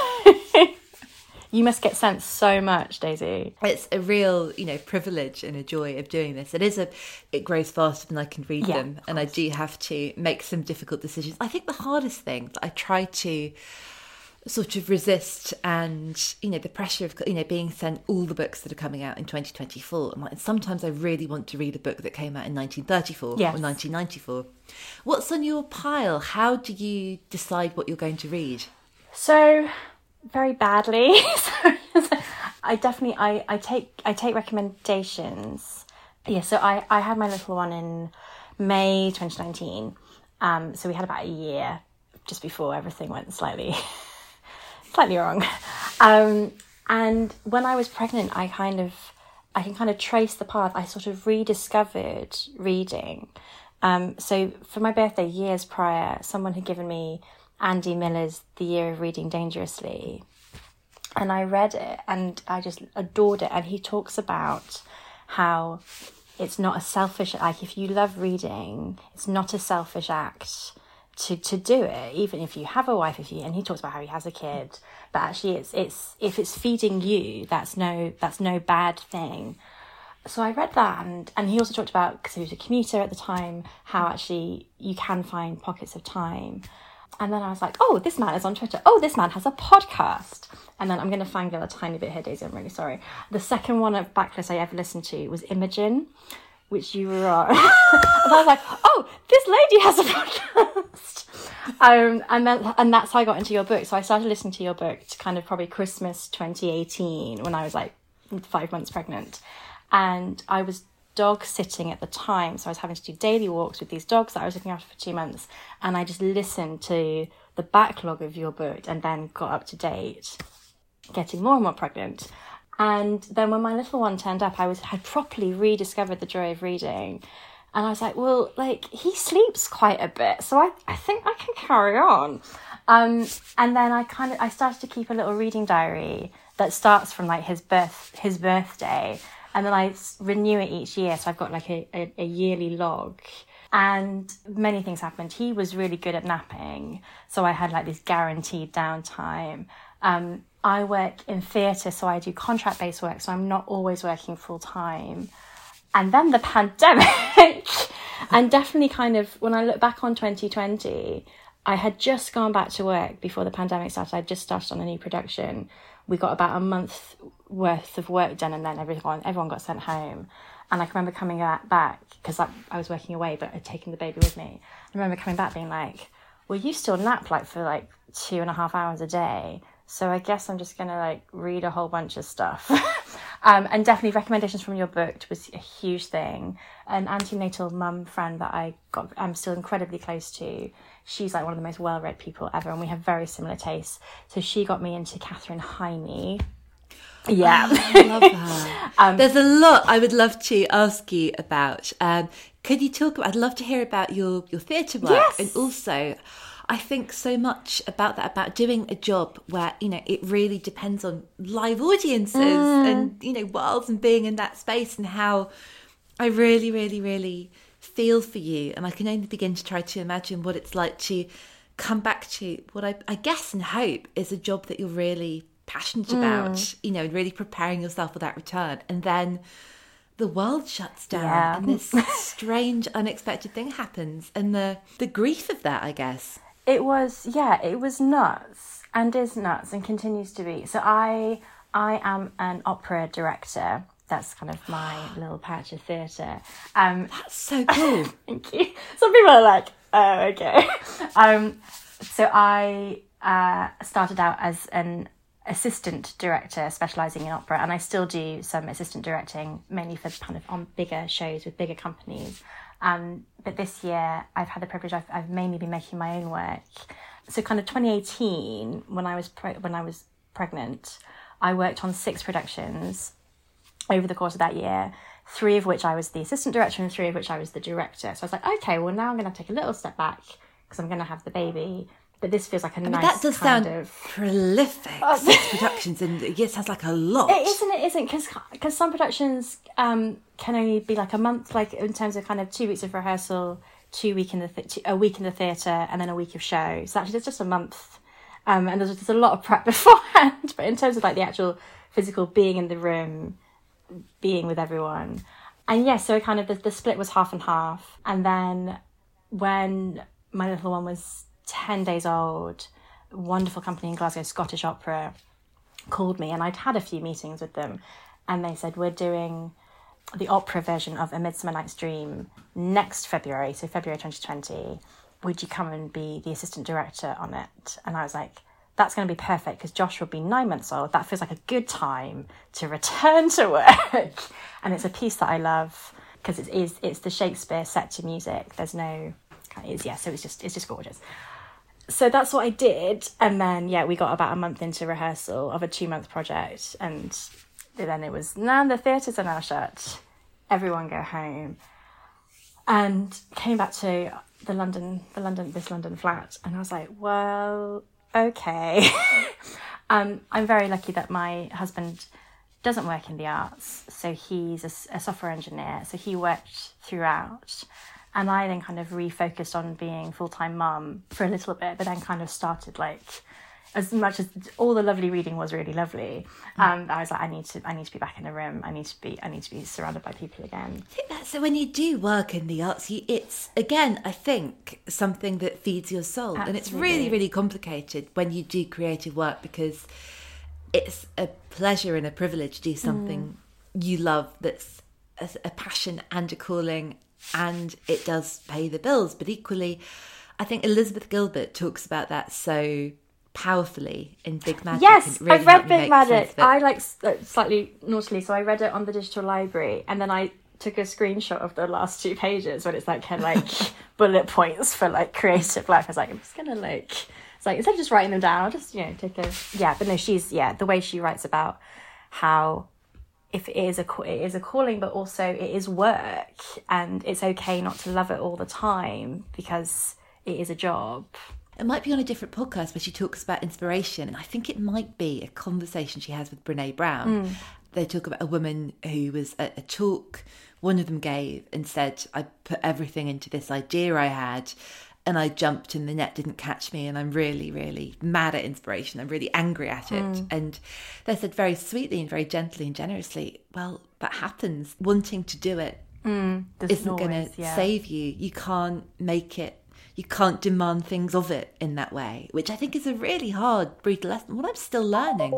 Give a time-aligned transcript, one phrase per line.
[1.52, 3.56] you must get sent so much, Daisy.
[3.62, 6.54] It's a real, you know, privilege and a joy of doing this.
[6.54, 6.88] It is a,
[7.32, 10.44] it grows faster than I can read Yeah, them, and I do have to make
[10.44, 11.38] some difficult decisions.
[11.42, 13.52] I think the hardest thing that I try to
[14.48, 18.34] sort of resist and you know the pressure of you know being sent all the
[18.34, 21.76] books that are coming out in 2024 and like, sometimes i really want to read
[21.76, 23.54] a book that came out in 1934 Yes.
[23.54, 24.46] or 1994
[25.04, 28.64] what's on your pile how do you decide what you're going to read
[29.14, 29.70] So
[30.34, 31.12] very badly.
[32.64, 35.86] I definitely I, I take I take recommendations.
[36.28, 38.12] Yeah, so I, I had my little one in
[38.58, 39.96] May 2019.
[40.42, 41.80] Um, so we had about a year
[42.28, 43.74] just before everything went slightly
[44.94, 45.46] slightly wrong.
[46.02, 46.54] Um,
[46.88, 48.94] and when I was pregnant, I kind of,
[49.54, 50.72] I can kind of trace the path.
[50.74, 53.28] I sort of rediscovered reading.
[53.82, 57.20] Um, so for my birthday, years prior, someone had given me
[57.60, 60.24] Andy Miller's The Year of Reading Dangerously.
[61.18, 63.50] And I read it and I just adored it.
[63.52, 64.82] And he talks about
[65.28, 65.82] how
[66.40, 70.72] it's not a selfish like if you love reading, it's not a selfish act
[71.20, 73.80] to to do it even if you have a wife if you and he talks
[73.80, 74.80] about how he has a kid
[75.12, 79.56] but actually it's it's if it's feeding you that's no that's no bad thing
[80.28, 83.02] so I read that, and, and he also talked about because he was a commuter
[83.02, 86.62] at the time, how actually you can find pockets of time.
[87.20, 88.82] And then I was like, oh, this man is on Twitter.
[88.86, 90.48] Oh, this man has a podcast.
[90.80, 92.46] And then I'm going to fangirl a tiny bit here, Daisy.
[92.46, 93.02] I'm really sorry.
[93.32, 96.08] The second one of Backlist I ever listened to was Imogen,
[96.70, 97.50] which you were on.
[97.50, 101.26] and I was like, oh, this lady has a podcast.
[101.82, 103.86] Um, and then and that's how I got into your book.
[103.86, 107.64] So I started listening to your book to kind of probably Christmas 2018 when I
[107.64, 107.94] was like
[108.44, 109.42] five months pregnant
[109.92, 110.84] and I was
[111.16, 114.06] dog sitting at the time, so I was having to do daily walks with these
[114.06, 115.48] dogs that I was looking after for two months,
[115.82, 119.76] and I just listened to the backlog of your book and then got up to
[119.76, 120.38] date,
[121.14, 122.30] getting more and more pregnant.
[122.80, 126.52] And then when my little one turned up, I was had properly rediscovered the joy
[126.52, 127.22] of reading.
[127.74, 131.24] And I was like, well, like he sleeps quite a bit, so I, I think
[131.26, 132.42] I can carry on.
[132.88, 136.74] Um, and then I kind of I started to keep a little reading diary that
[136.74, 139.20] starts from like his birth his birthday,
[139.54, 141.16] and then I renew it each year.
[141.18, 143.22] So I've got like a, a, a yearly log.
[143.72, 145.32] And many things happened.
[145.32, 149.68] He was really good at napping, so I had like this guaranteed downtime.
[150.02, 154.04] Um, I work in theatre, so I do contract based work, so I'm not always
[154.04, 155.30] working full time.
[155.94, 157.68] And then the pandemic,
[158.32, 161.26] and definitely kind of when I look back on 2020,
[161.66, 164.16] I had just gone back to work before the pandemic started.
[164.16, 165.70] I'd just started on a new production.
[166.08, 167.16] We got about a month
[167.48, 170.28] worth of work done, and then everyone everyone got sent home.
[170.72, 173.92] And I can remember coming back- because I, I was working away, but I'd taken
[173.92, 174.62] the baby with me.
[174.62, 176.10] I remember coming back being like,
[176.48, 180.12] "Well, you still nap like for like two and a half hours a day." So
[180.12, 182.70] I guess I'm just gonna like read a whole bunch of stuff.
[183.44, 186.60] um, and definitely recommendations from your book was a huge thing.
[186.86, 190.70] An antenatal mum friend that I got, I'm still incredibly close to.
[191.06, 194.00] She's like one of the most well-read people ever, and we have very similar tastes.
[194.28, 196.40] So she got me into Katherine Heiny.
[197.28, 197.68] Yeah.
[197.72, 199.16] I love her.
[199.18, 201.92] There's a lot I would love to ask you about.
[202.00, 202.30] Um,
[202.64, 203.30] could you talk about?
[203.30, 205.40] I'd love to hear about your your theatre work, Yes.
[205.40, 206.16] and also,
[206.70, 210.60] I think so much about that about doing a job where you know it really
[210.60, 212.86] depends on live audiences mm.
[212.86, 215.50] and you know worlds and being in that space and how
[216.20, 220.00] I really, really, really feel for you, and I can only begin to try to
[220.02, 221.26] imagine what it's like to
[221.78, 225.46] come back to what I, I guess and hope is a job that you're really
[225.66, 226.18] passionate mm.
[226.18, 228.82] about, you know, and really preparing yourself for that return.
[228.90, 229.40] And then
[230.18, 231.58] the world shuts down Yeah.
[231.58, 234.30] and this strange, unexpected thing happens.
[234.36, 236.38] And the, the grief of that, I guess.
[236.70, 240.68] It was yeah, it was nuts and is nuts and continues to be.
[240.68, 241.42] So I
[241.74, 243.84] I am an opera director.
[244.08, 246.42] That's kind of my little patch of theatre.
[246.76, 248.04] Um, That's so cool.
[248.28, 248.68] Thank you.
[248.98, 250.68] Some people are like, oh, okay.
[251.16, 251.60] Um,
[252.02, 255.10] so I uh, started out as an
[255.48, 260.38] assistant director specializing in opera, and I still do some assistant directing, mainly for kind
[260.38, 262.44] of on bigger shows with bigger companies.
[262.80, 264.94] Um, but this year, I've had the privilege.
[264.94, 266.62] I've, I've mainly been making my own work.
[267.28, 271.00] So, kind of 2018, when I was pre- when I was pregnant,
[271.42, 273.14] I worked on six productions
[273.90, 274.94] over the course of that year,
[275.28, 277.60] three of which I was the assistant director and three of which I was the
[277.60, 278.14] director.
[278.16, 280.22] So I was like, okay, well, now I'm going to take a little step back
[280.64, 281.88] because I'm going to have the baby.
[282.22, 283.92] But this feels like a I mean, nice that does kind sound of.
[284.10, 284.92] prolific.
[285.02, 287.30] Oh, Six productions, and it sounds like a lot.
[287.30, 287.74] It isn't.
[287.74, 291.94] It isn't because because some productions um, can only be like a month, like in
[291.94, 295.18] terms of kind of two weeks of rehearsal, two week in the th- a week
[295.18, 296.84] in the theatre, and then a week of show.
[296.86, 298.00] So actually, it's just a month,
[298.48, 300.54] um, and there's just a lot of prep beforehand.
[300.58, 301.58] But in terms of like the actual
[301.92, 303.38] physical being in the room,
[304.20, 305.24] being with everyone,
[305.70, 308.78] and yeah, so kind of the, the split was half and half, and then
[309.30, 312.68] when my little one was ten days old,
[313.12, 315.14] wonderful company in Glasgow, Scottish Opera
[315.90, 317.80] called me and I'd had a few meetings with them
[318.28, 319.52] and they said we're doing
[320.16, 324.80] the opera version of A Midsummer Night's Dream next February, so February 2020.
[325.24, 327.78] Would you come and be the assistant director on it?
[327.86, 328.38] And I was like,
[328.76, 330.94] that's going to be perfect because Josh will be nine months old.
[330.94, 334.14] That feels like a good time to return to work.
[334.64, 338.06] and it's a piece that I love because it is it's the Shakespeare set to
[338.06, 338.56] music.
[338.56, 339.14] There's no
[339.66, 341.02] it's yeah, so it's just it's just gorgeous
[341.90, 343.10] so that's what I did.
[343.20, 346.76] And then, yeah, we got about a month into rehearsal of a two month project.
[346.80, 347.18] And
[347.76, 350.00] then it was, now the theatres are now shut.
[350.50, 351.58] Everyone go home.
[352.68, 354.12] And came back to
[354.46, 356.38] the London, the London, this London flat.
[356.46, 358.88] And I was like, well, okay.
[359.90, 362.06] um, I'm very lucky that my husband
[362.62, 363.86] doesn't work in the arts.
[363.90, 365.82] So he's a, a software engineer.
[365.86, 367.64] So he worked throughout
[368.16, 371.78] and I then kind of refocused on being full time mum for a little bit,
[371.78, 373.02] but then kind of started like
[373.76, 376.26] as much as all the lovely reading was really lovely,
[376.58, 378.62] um, I was like, I need to, I need to be back in the room.
[378.64, 380.84] I need to be, I need to be surrounded by people again.
[380.92, 382.90] I think that's when you do work in the arts.
[382.90, 388.08] You, it's again, I think something that feeds your soul, and it's really, really complicated
[388.16, 389.86] when you do creative work because
[390.74, 393.38] it's a pleasure and a privilege to do something
[393.74, 394.82] you love that's
[395.20, 396.96] a, a passion and a calling,
[397.34, 399.16] and it does pay the bills.
[399.16, 399.80] But equally,
[400.40, 402.92] I think Elizabeth Gilbert talks about that so
[403.34, 404.82] powerfully in Big Magic.
[404.82, 406.34] Yes, really I've read Big Magic.
[406.38, 410.32] I like slightly naughtily, so I read it on the digital library, and then I
[410.60, 414.28] took a screenshot of the last two pages when it's like kind of like bullet
[414.28, 415.86] points for like creative life.
[415.86, 416.92] I was like, I'm just gonna like,
[417.38, 419.76] it's like instead of just writing them down, I'll just you know take a yeah.
[419.78, 421.60] But no, she's yeah the way she writes about
[422.10, 422.68] how
[423.32, 427.24] if it is a it is a calling, but also it is work, and it's
[427.24, 431.06] okay not to love it all the time because it is a job.
[431.60, 434.50] It might be on a different podcast where she talks about inspiration, and I think
[434.50, 437.26] it might be a conversation she has with Brene Brown.
[437.26, 437.34] Hmm.
[437.74, 440.24] They talk about a woman who was at a talk
[440.62, 444.52] one of them gave and said, I put everything into this idea I had,
[445.06, 448.44] and I jumped, and the net didn't catch me, and I'm really, really mad at
[448.44, 449.00] inspiration.
[449.00, 450.02] I'm really angry at it.
[450.02, 450.26] Hmm.
[450.30, 450.60] And
[451.06, 454.76] they said very sweetly and very gently and generously, Well, that happens.
[454.80, 456.40] Wanting to do it hmm.
[456.60, 457.56] Doesn't isn't going to yeah.
[457.56, 458.14] save you.
[458.18, 459.56] You can't make it.
[459.96, 463.32] You can't demand things of it in that way, which I think is a really
[463.32, 464.38] hard, brutal lesson.
[464.38, 465.38] What I'm still learning.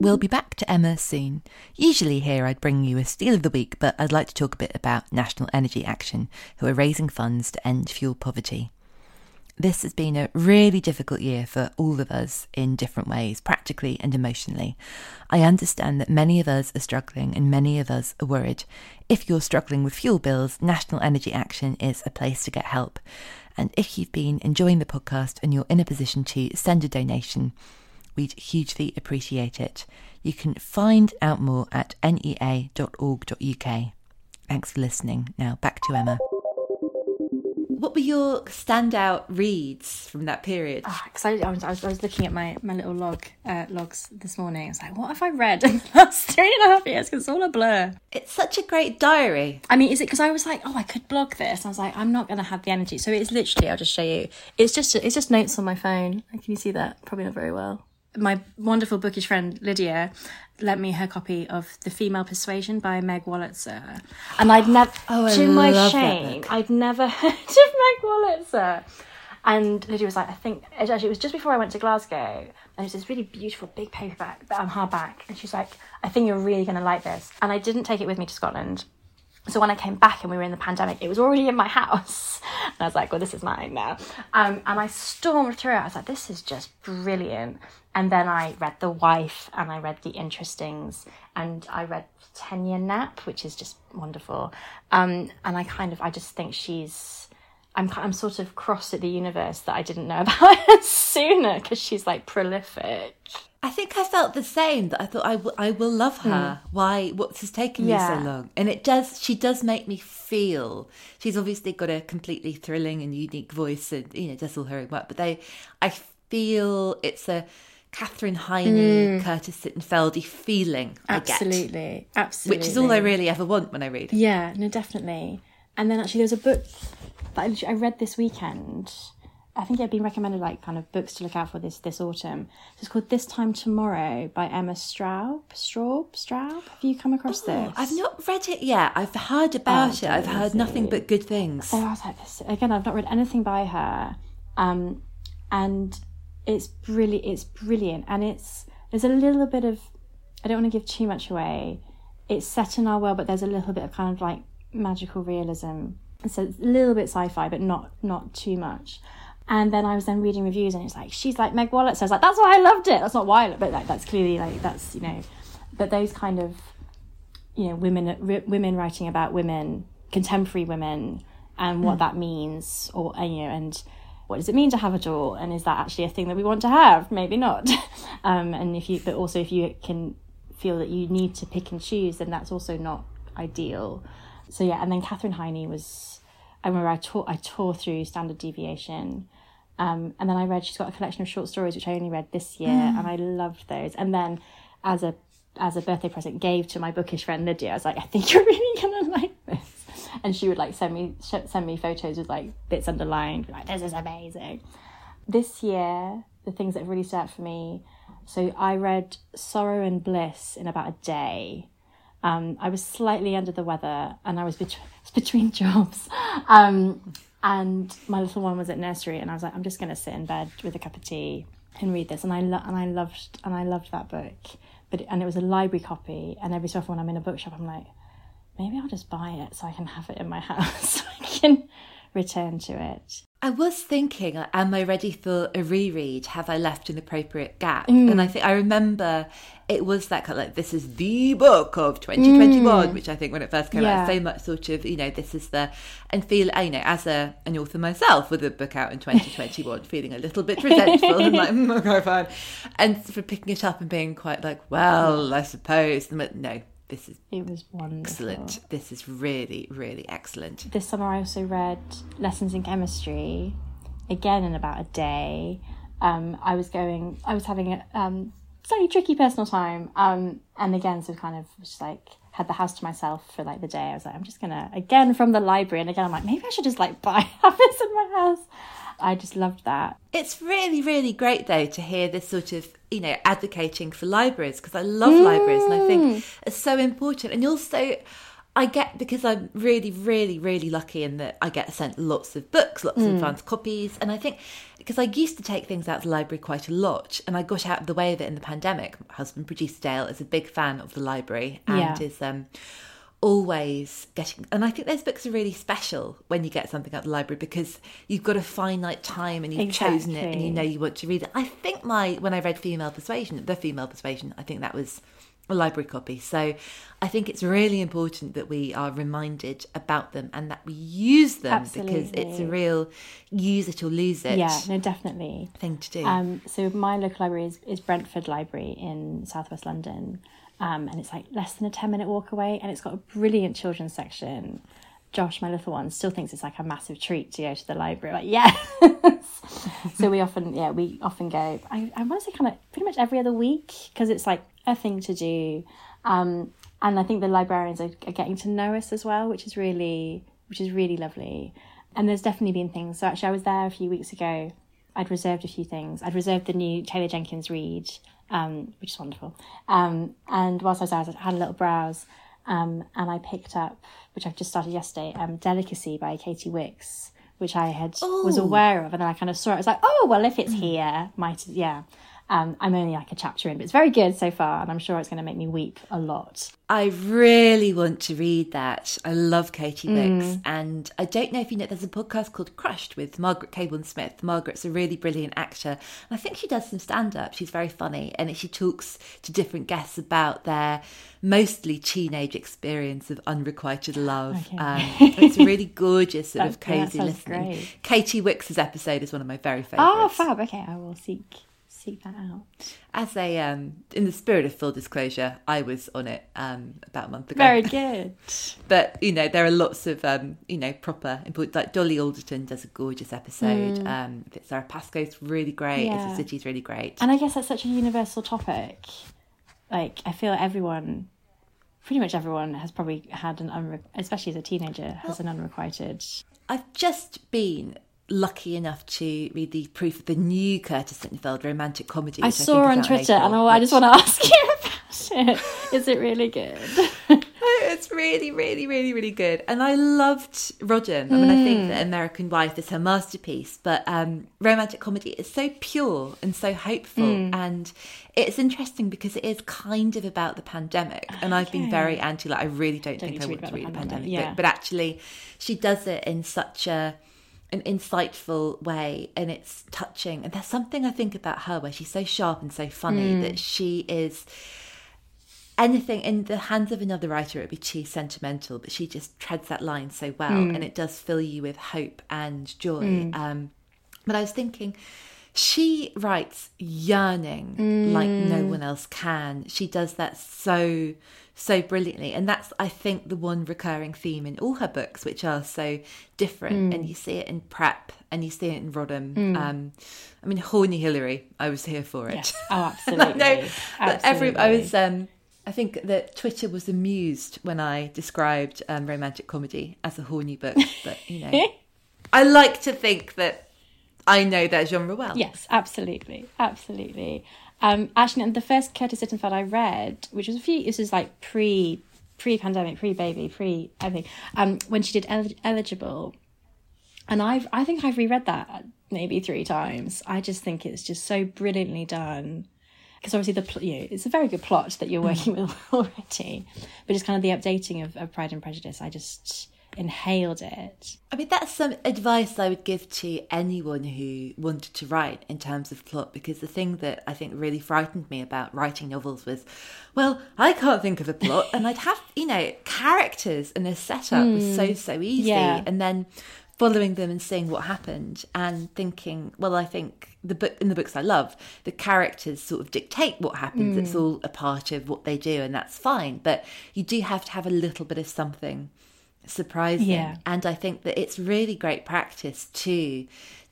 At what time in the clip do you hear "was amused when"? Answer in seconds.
496.48-497.58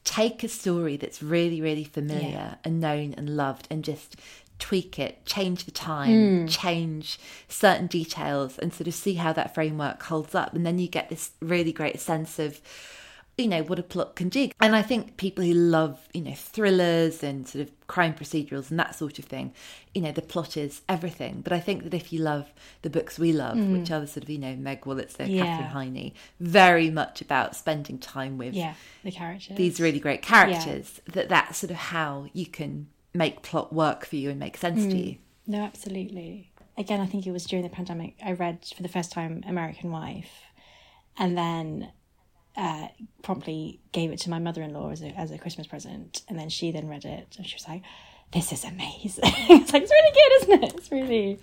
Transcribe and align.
take 0.05 0.45
a 0.45 0.49
story 0.49 0.97
that's 0.97 1.23
really, 1.23 1.61
really 1.61 1.85
familiar 1.85 2.29
Yeah. 2.29 2.55
and 2.65 2.81
known 2.81 3.15
and 3.17 3.37
loved 3.37 3.67
and 3.71 3.83
just 3.85 4.17
tweak 4.59 4.99
it, 4.99 5.25
change 5.27 5.65
the 5.65 5.71
time, 5.71 6.41
hmm. 6.41 6.47
change 6.47 7.19
certain 7.49 7.89
details, 7.89 8.57
and 8.59 8.73
sort 8.73 8.89
of 8.89 8.95
see 8.95 9.15
how 9.15 9.33
that 9.33 9.55
framework 9.55 10.03
holds 10.05 10.35
up. 10.35 10.55
And 10.55 10.65
then 10.65 10.79
you 10.79 10.89
get 10.89 11.11
this 11.11 11.33
really 11.41 11.73
great 11.73 12.01
sense 12.01 12.39
of, 12.39 12.61
you 13.37 13.49
know, 13.49 13.63
what 13.63 13.79
a 13.79 13.83
plot 13.83 14.17
can 14.17 14.31
do. 14.31 14.51
And 14.61 14.75
I 14.75 14.81
think 14.81 15.19
people 15.19 15.45
who 15.45 15.53
love, 15.53 16.09
you 16.15 16.23
know, 16.23 16.35
thrillers 16.35 17.23
and 17.23 17.47
sort 17.47 17.67
of 17.67 17.87
crime 17.87 18.15
procedurals 18.15 18.71
and 18.71 18.79
that 18.79 18.95
sort 18.95 19.19
of 19.19 19.27
thing, 19.27 19.53
you 19.95 20.01
know, 20.01 20.13
the 20.13 20.23
plot 20.23 20.57
is 20.57 20.81
everything. 20.89 21.43
But 21.43 21.53
I 21.53 21.61
think 21.61 21.85
that 21.85 21.93
if 21.93 22.13
you 22.13 22.21
love 22.21 22.51
the 22.81 22.89
books 22.89 23.19
we 23.19 23.33
love, 23.33 23.57
mm. 23.57 23.73
which 23.79 23.91
are 23.91 24.01
the 24.01 24.07
sort 24.07 24.25
of, 24.25 24.31
you 24.31 24.39
know, 24.39 24.57
Meg 24.57 24.83
Wolitzer, 24.83 25.29
Yeah. 25.29 25.45
Katherine 25.45 25.71
Heiny, 25.71 26.15
very 26.41 26.89
much 26.91 27.21
about 27.21 27.55
spending 27.55 27.99
time 27.99 28.39
with 28.39 28.55
Yeah, 28.55 28.75
the 29.05 29.11
characters. 29.13 29.57
these 29.57 29.81
really 29.81 30.01
great 30.01 30.23
characters, 30.23 31.03
that 31.13 31.29
that's 31.29 31.59
sort 31.59 31.71
of 31.71 31.77
how 31.77 32.29
you 32.33 32.47
can 32.47 32.89
make 33.13 33.43
plot 33.43 33.71
work 33.73 34.07
for 34.07 34.17
you 34.17 34.31
and 34.31 34.41
make 34.41 34.57
sense 34.57 34.83
to 34.85 34.93
mm. 34.93 35.07
you. 35.07 35.17
No, 35.47 35.61
absolutely. 35.61 36.51
Again, 36.79 37.01
I 37.01 37.07
think 37.07 37.27
it 37.27 37.33
was 37.33 37.45
during 37.45 37.63
the 37.63 37.71
pandemic. 37.71 38.17
I 38.25 38.33
read 38.33 38.65
for 38.75 38.83
the 38.83 38.89
first 38.89 39.13
time 39.13 39.45
American 39.47 39.91
Wife, 39.91 40.43
and 41.19 41.37
then 41.37 41.93
uh, 42.57 42.89
promptly 43.23 43.81
gave 43.93 44.11
it 44.13 44.19
to 44.21 44.31
my 44.31 44.39
mother-in-law 44.39 44.91
as 44.91 45.03
a 45.03 45.09
as 45.19 45.31
a 45.31 45.39
Christmas 45.39 45.67
present. 45.67 46.23
And 46.29 46.39
then 46.39 46.49
she 46.49 46.71
then 46.73 46.89
read 46.89 47.05
it, 47.05 47.35
and 47.37 47.47
she 47.47 47.55
was 47.57 47.69
like, 47.69 47.83
"This 48.33 48.53
is 48.53 48.65
amazing." 48.65 49.23
it's 49.25 49.73
like 49.73 49.83
it's 49.83 49.93
really 49.93 50.15
good, 50.15 50.43
isn't 50.43 50.65
it? 50.65 50.75
It's 50.79 50.91
really, 50.93 51.39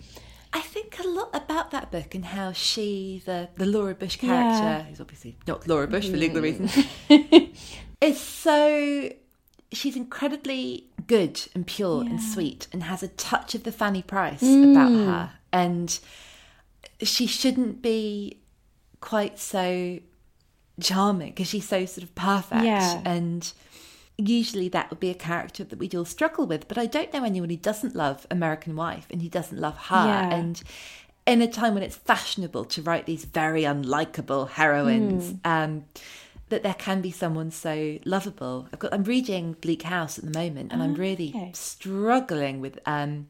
I 0.53 0.61
think 0.61 0.99
a 1.03 1.07
lot 1.07 1.29
about 1.33 1.71
that 1.71 1.91
book 1.91 2.15
and 2.15 2.25
how 2.25 2.51
she, 2.51 3.21
the 3.25 3.49
the 3.55 3.65
Laura 3.65 3.93
Bush 3.95 4.15
character, 4.17 4.63
Yeah. 4.63 4.83
who's 4.83 4.99
obviously 5.01 5.37
not 5.47 5.67
Laura 5.67 5.87
Bush 5.87 6.09
for 6.09 6.17
legal 6.17 6.41
reasons, 6.41 6.75
is 8.01 8.19
so 8.19 9.11
she's 9.71 9.95
incredibly 9.95 10.85
good 11.07 11.41
and 11.55 11.65
pure 11.65 12.01
and 12.03 12.21
sweet 12.21 12.67
and 12.71 12.83
has 12.83 13.01
a 13.01 13.07
touch 13.07 13.55
of 13.55 13.63
the 13.63 13.71
Fanny 13.71 14.03
Price 14.03 14.43
about 14.43 14.91
her. 14.91 15.31
And 15.51 15.99
she 17.01 17.25
shouldn't 17.27 17.81
be 17.81 18.37
quite 19.01 19.39
so 19.39 19.99
charming 20.81 21.29
because 21.29 21.47
she's 21.47 21.67
so 21.67 21.85
sort 21.85 22.03
of 22.03 22.13
perfect. 22.15 22.63
Yeah. 22.63 23.01
And 23.05 23.51
usually 24.17 24.69
that 24.69 24.89
would 24.89 24.99
be 24.99 25.09
a 25.09 25.15
character 25.15 25.63
that 25.63 25.79
we'd 25.79 25.95
all 25.95 26.05
struggle 26.05 26.45
with. 26.45 26.67
But 26.67 26.77
I 26.77 26.85
don't 26.85 27.13
know 27.13 27.23
anyone 27.23 27.49
who 27.49 27.57
doesn't 27.57 27.95
love 27.95 28.27
American 28.31 28.75
Wife 28.75 29.07
and 29.11 29.21
who 29.21 29.29
doesn't 29.29 29.59
love 29.59 29.77
her. 29.87 30.05
Yeah. 30.05 30.33
And 30.33 30.61
in 31.25 31.41
a 31.41 31.47
time 31.47 31.73
when 31.73 31.83
it's 31.83 31.95
fashionable 31.95 32.65
to 32.65 32.81
write 32.81 33.05
these 33.05 33.25
very 33.25 33.63
unlikable 33.63 34.49
heroines, 34.49 35.31
Hmm. 35.31 35.35
um, 35.45 35.85
that 36.49 36.61
there 36.61 36.73
can 36.75 37.01
be 37.01 37.09
someone 37.09 37.49
so 37.49 37.97
lovable. 38.05 38.67
I've 38.71 38.77
got, 38.79 38.93
I'm 38.93 39.03
reading 39.03 39.53
Bleak 39.61 39.83
House 39.83 40.19
at 40.19 40.25
the 40.25 40.37
moment, 40.37 40.71
and 40.71 40.83
I'm 40.83 40.93
really 40.93 41.31
Ah, 41.33 41.37
okay. 41.39 41.51
struggling 41.53 42.59
with 42.61 42.77
um, 42.85 43.27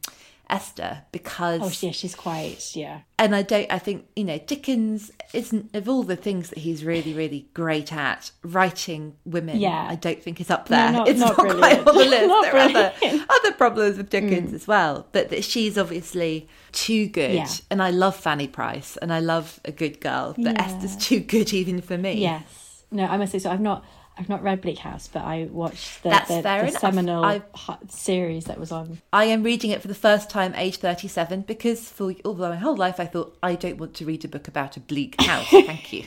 Esther 0.49 1.03
because 1.11 1.61
Oh, 1.61 1.85
yeah, 1.87 1.91
she's 1.93 2.13
quite, 2.15 2.75
yeah. 2.75 2.99
and 3.17 3.35
I 3.35 3.41
don't. 3.41 3.71
I 3.71 3.79
think 3.79 4.05
you 4.15 4.23
know 4.23 4.37
Dickens 4.37 5.11
isn't 5.33 5.73
of 5.75 5.89
all 5.89 6.03
the 6.03 6.15
things 6.15 6.49
that 6.49 6.59
he's 6.59 6.83
really, 6.85 7.13
really 7.13 7.47
great 7.53 7.91
at 7.93 8.31
writing 8.43 9.15
women. 9.25 9.57
Yeah. 9.59 9.87
I 9.89 9.95
don't 9.95 10.21
think 10.21 10.39
is 10.41 10.51
up 10.51 10.69
No, 10.69 10.77
there. 10.77 10.91
not- 10.91 11.07
it's 11.07 11.19
not 11.19 11.37
not, 11.37 11.57
quite 11.57 11.79
on 11.79 11.85
the 11.85 12.05
list. 12.05 12.27
There 12.43 12.55
are 12.55 12.57
other. 12.59 12.93
Mm. 13.01 13.25
other 13.29 13.51
problems 13.53 13.97
with 13.97 14.09
Dickens 14.09 14.53
as 14.53 14.67
well, 14.67 15.07
but 15.11 15.29
that 15.29 15.43
she's 15.43 15.77
obviously 15.77 16.47
too 16.71 17.07
good. 17.07 17.33
Yeah. 17.35 17.47
And 17.71 17.81
I 17.81 17.89
love 17.91 18.15
Fanny 18.15 18.47
Price, 18.47 18.97
and 18.97 19.11
I 19.13 19.19
love 19.21 19.59
a 19.65 19.71
good 19.71 20.01
girl, 20.01 20.33
but 20.37 20.53
Yeah. 20.55 20.61
Esther's 20.65 20.97
too 20.97 21.19
good 21.21 21.53
even 21.53 21.81
for 21.81 21.97
me. 21.97 22.13
Yes. 22.21 22.83
No, 22.91 23.05
I 23.05 23.17
must 23.17 23.31
say, 23.31 23.39
so 23.39 23.49
I've 23.49 23.61
not. 23.61 23.83
I've 24.17 24.29
not 24.29 24.43
read 24.43 24.61
Bleak 24.61 24.77
House, 24.77 25.07
but 25.11 25.23
I 25.23 25.45
watched 25.51 26.03
the, 26.03 26.09
That's 26.09 26.27
the, 26.27 26.41
the 26.41 26.69
seminal 26.69 27.23
I've- 27.23 27.43
series 27.89 28.45
that 28.45 28.59
was 28.59 28.71
on. 28.71 29.01
I 29.11 29.25
am 29.25 29.41
reading 29.43 29.71
it 29.71 29.81
for 29.81 29.87
the 29.87 29.95
first 29.95 30.29
time, 30.29 30.53
age 30.55 30.77
37, 30.77 31.41
because 31.41 31.89
for 31.89 32.13
all 32.23 32.35
my 32.35 32.55
whole 32.55 32.75
life 32.77 32.99
I 32.99 33.05
thought 33.05 33.35
I 33.41 33.55
don't 33.55 33.77
want 33.79 33.95
to 33.95 34.05
read 34.05 34.23
a 34.23 34.27
book 34.27 34.47
about 34.47 34.77
a 34.77 34.79
bleak 34.79 35.19
house. 35.19 35.47
Thank 35.49 35.93
you. 35.93 36.05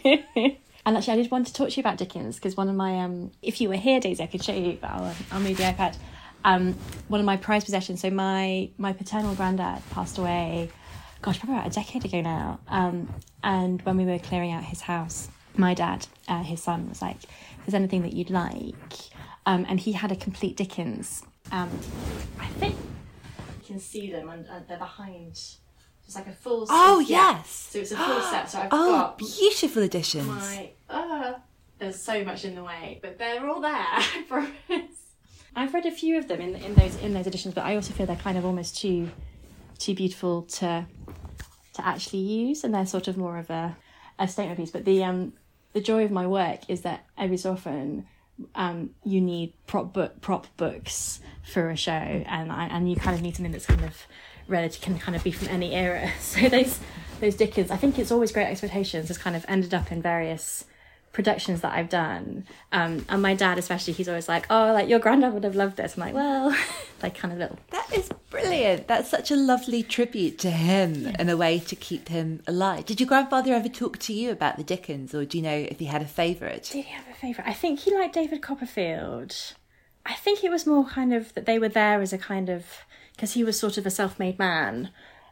And 0.85 0.97
actually, 0.97 1.15
I 1.15 1.17
did 1.17 1.31
want 1.33 1.49
to 1.49 1.53
talk 1.53 1.71
to 1.71 1.75
you 1.77 1.81
about 1.81 1.97
Dickens 1.99 2.37
because 2.37 2.57
one 2.57 2.69
of 2.69 2.77
my, 2.77 3.01
um, 3.01 3.33
if 3.43 3.61
you 3.61 3.69
were 3.69 3.75
here, 3.77 3.99
Daisy, 3.99 4.23
I 4.23 4.29
could 4.29 4.45
show 4.45 4.55
you, 4.55 4.79
but 4.81 4.89
I'll, 4.91 5.15
I'll 5.33 5.41
move 5.41 5.57
the 5.57 5.65
iPad. 5.65 5.97
Um, 6.45 6.75
one 7.09 7.19
of 7.19 7.27
my 7.27 7.37
prized 7.37 7.65
possessions. 7.65 8.01
So 8.03 8.11
my 8.11 8.71
my 8.79 8.93
paternal 8.93 9.35
granddad 9.35 9.83
passed 9.91 10.17
away, 10.17 10.71
gosh, 11.23 11.41
probably 11.41 11.57
about 11.57 11.67
a 11.67 11.71
decade 11.75 12.05
ago 12.05 12.21
now. 12.21 12.61
Um, 12.69 13.13
and 13.43 13.83
when 13.83 13.97
we 13.97 14.05
were 14.05 14.21
clearing 14.21 14.53
out 14.53 14.63
his 14.63 14.81
house, 14.81 15.29
my 15.59 15.75
dad, 15.75 16.07
uh, 16.29 16.43
his 16.43 16.63
son, 16.63 16.89
was 16.89 17.01
like, 17.03 17.25
"If 17.25 17.31
there's 17.67 17.75
anything 17.75 18.03
that 18.03 18.13
you'd 18.13 18.31
like," 18.31 18.75
um, 19.47 19.65
and 19.69 19.81
he 19.81 19.93
had 19.93 20.13
a 20.13 20.17
complete 20.17 20.57
Dickens. 20.57 21.23
Um, 21.53 21.71
I 22.41 22.47
think 22.47 22.75
you 23.61 23.67
can 23.67 23.79
see 23.81 24.11
them, 24.11 24.29
and 24.29 24.47
uh, 24.49 24.61
they're 24.69 24.79
behind. 24.79 25.33
It's 26.05 26.15
like 26.15 26.27
a 26.29 26.33
full. 26.33 26.67
Set 26.67 26.75
Oh, 26.77 27.01
yeah. 27.01 27.39
yes. 27.39 27.69
So 27.71 27.79
it's 27.81 27.93
a 27.93 27.97
full 27.97 28.21
set. 28.21 28.49
So 28.51 28.61
I've 28.61 28.69
Oh, 28.73 28.91
got 28.93 29.19
beautiful 29.19 29.83
editions. 29.83 30.27
my 30.29 30.71
uh, 30.89 31.35
there's 31.79 32.01
so 32.01 32.25
much 32.25 32.45
in 32.45 32.55
the 32.55 32.63
way, 32.65 32.99
but 33.03 33.19
they're 33.19 33.49
all 33.49 33.61
there. 33.61 33.73
I 33.77 34.25
promise. 34.29 34.53
I've 35.55 35.73
read 35.75 35.87
a 35.87 35.91
few 35.91 36.17
of 36.19 36.29
them 36.29 36.41
in 36.41 36.55
in 36.57 36.75
those 36.75 36.97
in 36.97 37.13
those 37.15 37.27
editions, 37.27 37.55
but 37.55 37.65
I 37.65 37.75
also 37.77 37.93
feel 37.93 38.07
they're 38.07 38.17
kind 38.17 38.39
of 38.39 38.45
almost 38.45 38.77
too 38.79 39.11
too 39.79 39.95
beautiful 39.95 40.43
to 40.43 40.87
to 41.75 41.87
actually 41.87 42.21
use, 42.21 42.63
and 42.65 42.73
they're 42.75 42.87
sort 42.87 43.09
of 43.09 43.17
more 43.17 43.37
of 43.39 43.51
a 43.51 43.77
a 44.19 44.29
statement 44.29 44.59
piece. 44.59 44.71
But 44.71 44.85
the 44.85 45.03
um 45.05 45.33
the 45.77 45.83
joy 45.83 46.07
of 46.07 46.11
my 46.11 46.27
work 46.27 46.61
is 46.69 46.81
that 46.81 47.05
every 47.19 47.37
so 47.37 47.53
often 47.53 48.07
um 48.55 48.89
you 49.05 49.21
need 49.21 49.53
prop 49.67 49.93
book 49.93 50.23
prop 50.23 50.47
books 50.57 51.21
for 51.53 51.69
a 51.69 51.77
show, 51.77 51.93
and 51.93 52.51
I, 52.51 52.65
and 52.65 52.91
you 52.91 52.97
kind 52.97 53.15
of 53.15 53.21
need 53.21 53.37
something 53.37 53.53
that's 53.53 53.67
kind 53.67 53.85
of 53.85 53.95
relative 54.49 54.81
can 54.81 54.99
kind 54.99 55.15
of 55.15 55.23
be 55.23 55.31
from 55.31 55.49
any 55.49 55.75
era. 55.75 56.11
So 56.21 56.49
those 56.49 56.81
those 57.21 57.35
Dickens, 57.35 57.71
I 57.71 57.77
think 57.77 57.99
it's 57.99 58.11
always 58.11 58.33
Great 58.33 58.47
Expectations 58.47 59.09
has 59.09 59.19
kind 59.19 59.37
of 59.37 59.45
ended 59.49 59.75
up 59.75 59.93
in 59.93 60.01
various 60.01 60.65
productions 61.17 61.63
that 61.63 61.73
I've 61.73 61.89
done. 61.89 62.45
Um, 62.73 63.07
and 63.09 63.23
my 63.23 63.35
dad, 63.35 63.57
especially, 63.57 63.95
he's 63.95 64.07
always 64.07 64.29
like, 64.29 64.47
"Oh, 64.51 64.71
like 64.75 64.87
your 64.87 64.99
granddad 64.99 65.33
would 65.33 65.45
have 65.45 65.57
loved 65.57 65.79
this." 65.79 65.97
I'm 65.97 66.03
like, 66.03 66.15
"Well," 66.15 66.55
like 67.03 67.17
kind 67.17 67.33
of 67.33 67.41
little. 67.41 67.59
That 67.71 67.91
is 67.91 68.11
brilliant. 68.29 68.87
That's 68.87 69.09
such 69.09 69.31
a 69.31 69.37
lovely 69.37 69.83
tribute 69.83 70.39
to 70.41 70.51
him 70.51 71.11
and 71.19 71.31
a 71.31 71.37
way 71.37 71.59
to 71.59 71.75
keep 71.75 72.11
him 72.11 72.43
alive. 72.47 72.85
Did 72.85 73.01
your 73.01 73.09
grandfather 73.09 73.55
ever 73.55 73.71
talk 73.71 73.99
to 74.01 74.13
you 74.13 74.31
about 74.31 74.59
the 74.59 74.63
Dickens, 74.63 75.15
or 75.15 75.25
do 75.25 75.39
you 75.39 75.43
know 75.43 75.57
if 75.57 75.79
he 75.79 75.87
had 75.87 76.03
a 76.03 76.07
favourite? 76.07 76.65
Did 76.65 76.85
he 76.85 76.93
have 76.93 77.09
a 77.11 77.15
favourite? 77.15 77.49
I 77.49 77.55
think 77.55 77.81
he 77.81 77.95
liked 77.97 78.15
David 78.15 78.43
Copperfield. 78.43 79.35
I 80.05 80.13
think 80.13 80.45
it 80.45 80.51
was 80.51 80.67
more 80.67 80.85
kind 80.85 81.15
of 81.15 81.33
that 81.33 81.47
they 81.47 81.59
were 81.59 81.71
there 81.71 82.03
as 82.03 82.13
a 82.13 82.19
kind 82.19 82.51
of 82.51 82.67
because 83.13 83.33
he 83.33 83.43
was 83.43 83.59
sort 83.59 83.79
of 83.79 83.87
a 83.87 83.91
self-made 83.91 84.39
man, 84.39 84.91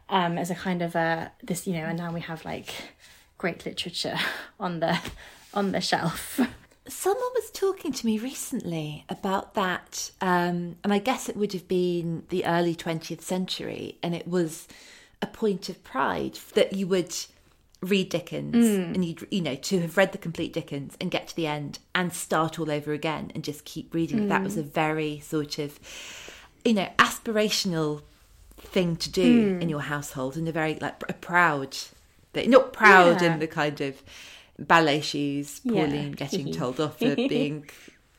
um, 0.09 0.39
as 0.39 0.49
a 0.49 0.55
kind 0.55 0.81
of 0.81 0.95
a 0.95 1.31
this 1.43 1.67
you 1.67 1.73
know, 1.73 1.85
and 1.85 1.99
now 1.99 2.11
we 2.11 2.21
have 2.21 2.43
like 2.43 2.73
great 3.37 3.67
literature 3.67 4.17
on 4.59 4.79
the 4.79 4.99
on 5.55 5.71
the 5.71 5.81
shelf. 5.81 6.39
Someone 6.87 7.31
was 7.33 7.49
talking 7.51 7.91
to 7.93 8.05
me 8.05 8.19
recently 8.19 9.05
about 9.09 9.55
that, 9.55 10.11
um, 10.21 10.75
and 10.83 10.93
I 10.93 10.99
guess 10.99 11.27
it 11.27 11.35
would 11.35 11.53
have 11.53 11.67
been 11.67 12.23
the 12.29 12.45
early 12.45 12.75
20th 12.75 13.21
century, 13.21 13.97
and 14.03 14.13
it 14.13 14.27
was 14.27 14.67
a 15.21 15.27
point 15.27 15.67
of 15.67 15.83
pride 15.83 16.37
that 16.53 16.73
you 16.73 16.85
would 16.87 17.15
read 17.81 18.09
Dickens 18.09 18.55
hmm. 18.55 18.93
and 18.93 19.03
you'd, 19.03 19.27
you 19.31 19.41
know, 19.41 19.55
to 19.55 19.81
have 19.81 19.97
read 19.97 20.11
the 20.11 20.17
complete 20.17 20.53
Dickens 20.53 20.95
and 20.99 21.11
get 21.11 21.27
to 21.27 21.35
the 21.35 21.47
end 21.47 21.79
and 21.93 22.13
start 22.13 22.59
all 22.59 22.71
over 22.71 22.93
again 22.93 23.31
and 23.33 23.43
just 23.43 23.65
keep 23.65 23.93
reading 23.93 24.23
it. 24.23 24.29
That 24.29 24.43
was 24.43 24.55
hmm. 24.55 24.61
a 24.61 24.63
very 24.63 25.19
sort 25.19 25.59
of, 25.59 25.79
you 26.63 26.73
know, 26.73 26.89
aspirational 26.97 28.01
thing 28.57 28.95
to 28.97 29.09
do 29.09 29.57
in 29.59 29.61
hmm. 29.61 29.69
your 29.69 29.81
household 29.81 30.37
and 30.37 30.47
a 30.47 30.51
very, 30.51 30.75
like, 30.75 31.03
a 31.09 31.13
proud 31.13 31.75
thing. 32.33 32.49
Not 32.49 32.73
proud 32.73 33.21
Yeah. 33.21 33.33
in 33.33 33.39
the 33.39 33.47
kind 33.47 33.81
of 33.81 34.01
ballet 34.59 35.01
shoes, 35.01 35.61
Yeah. 35.63 35.85
Pauline 35.85 36.11
getting 36.13 36.51
told 36.59 36.79
off 36.79 36.99
for 36.99 37.15
being, 37.15 37.69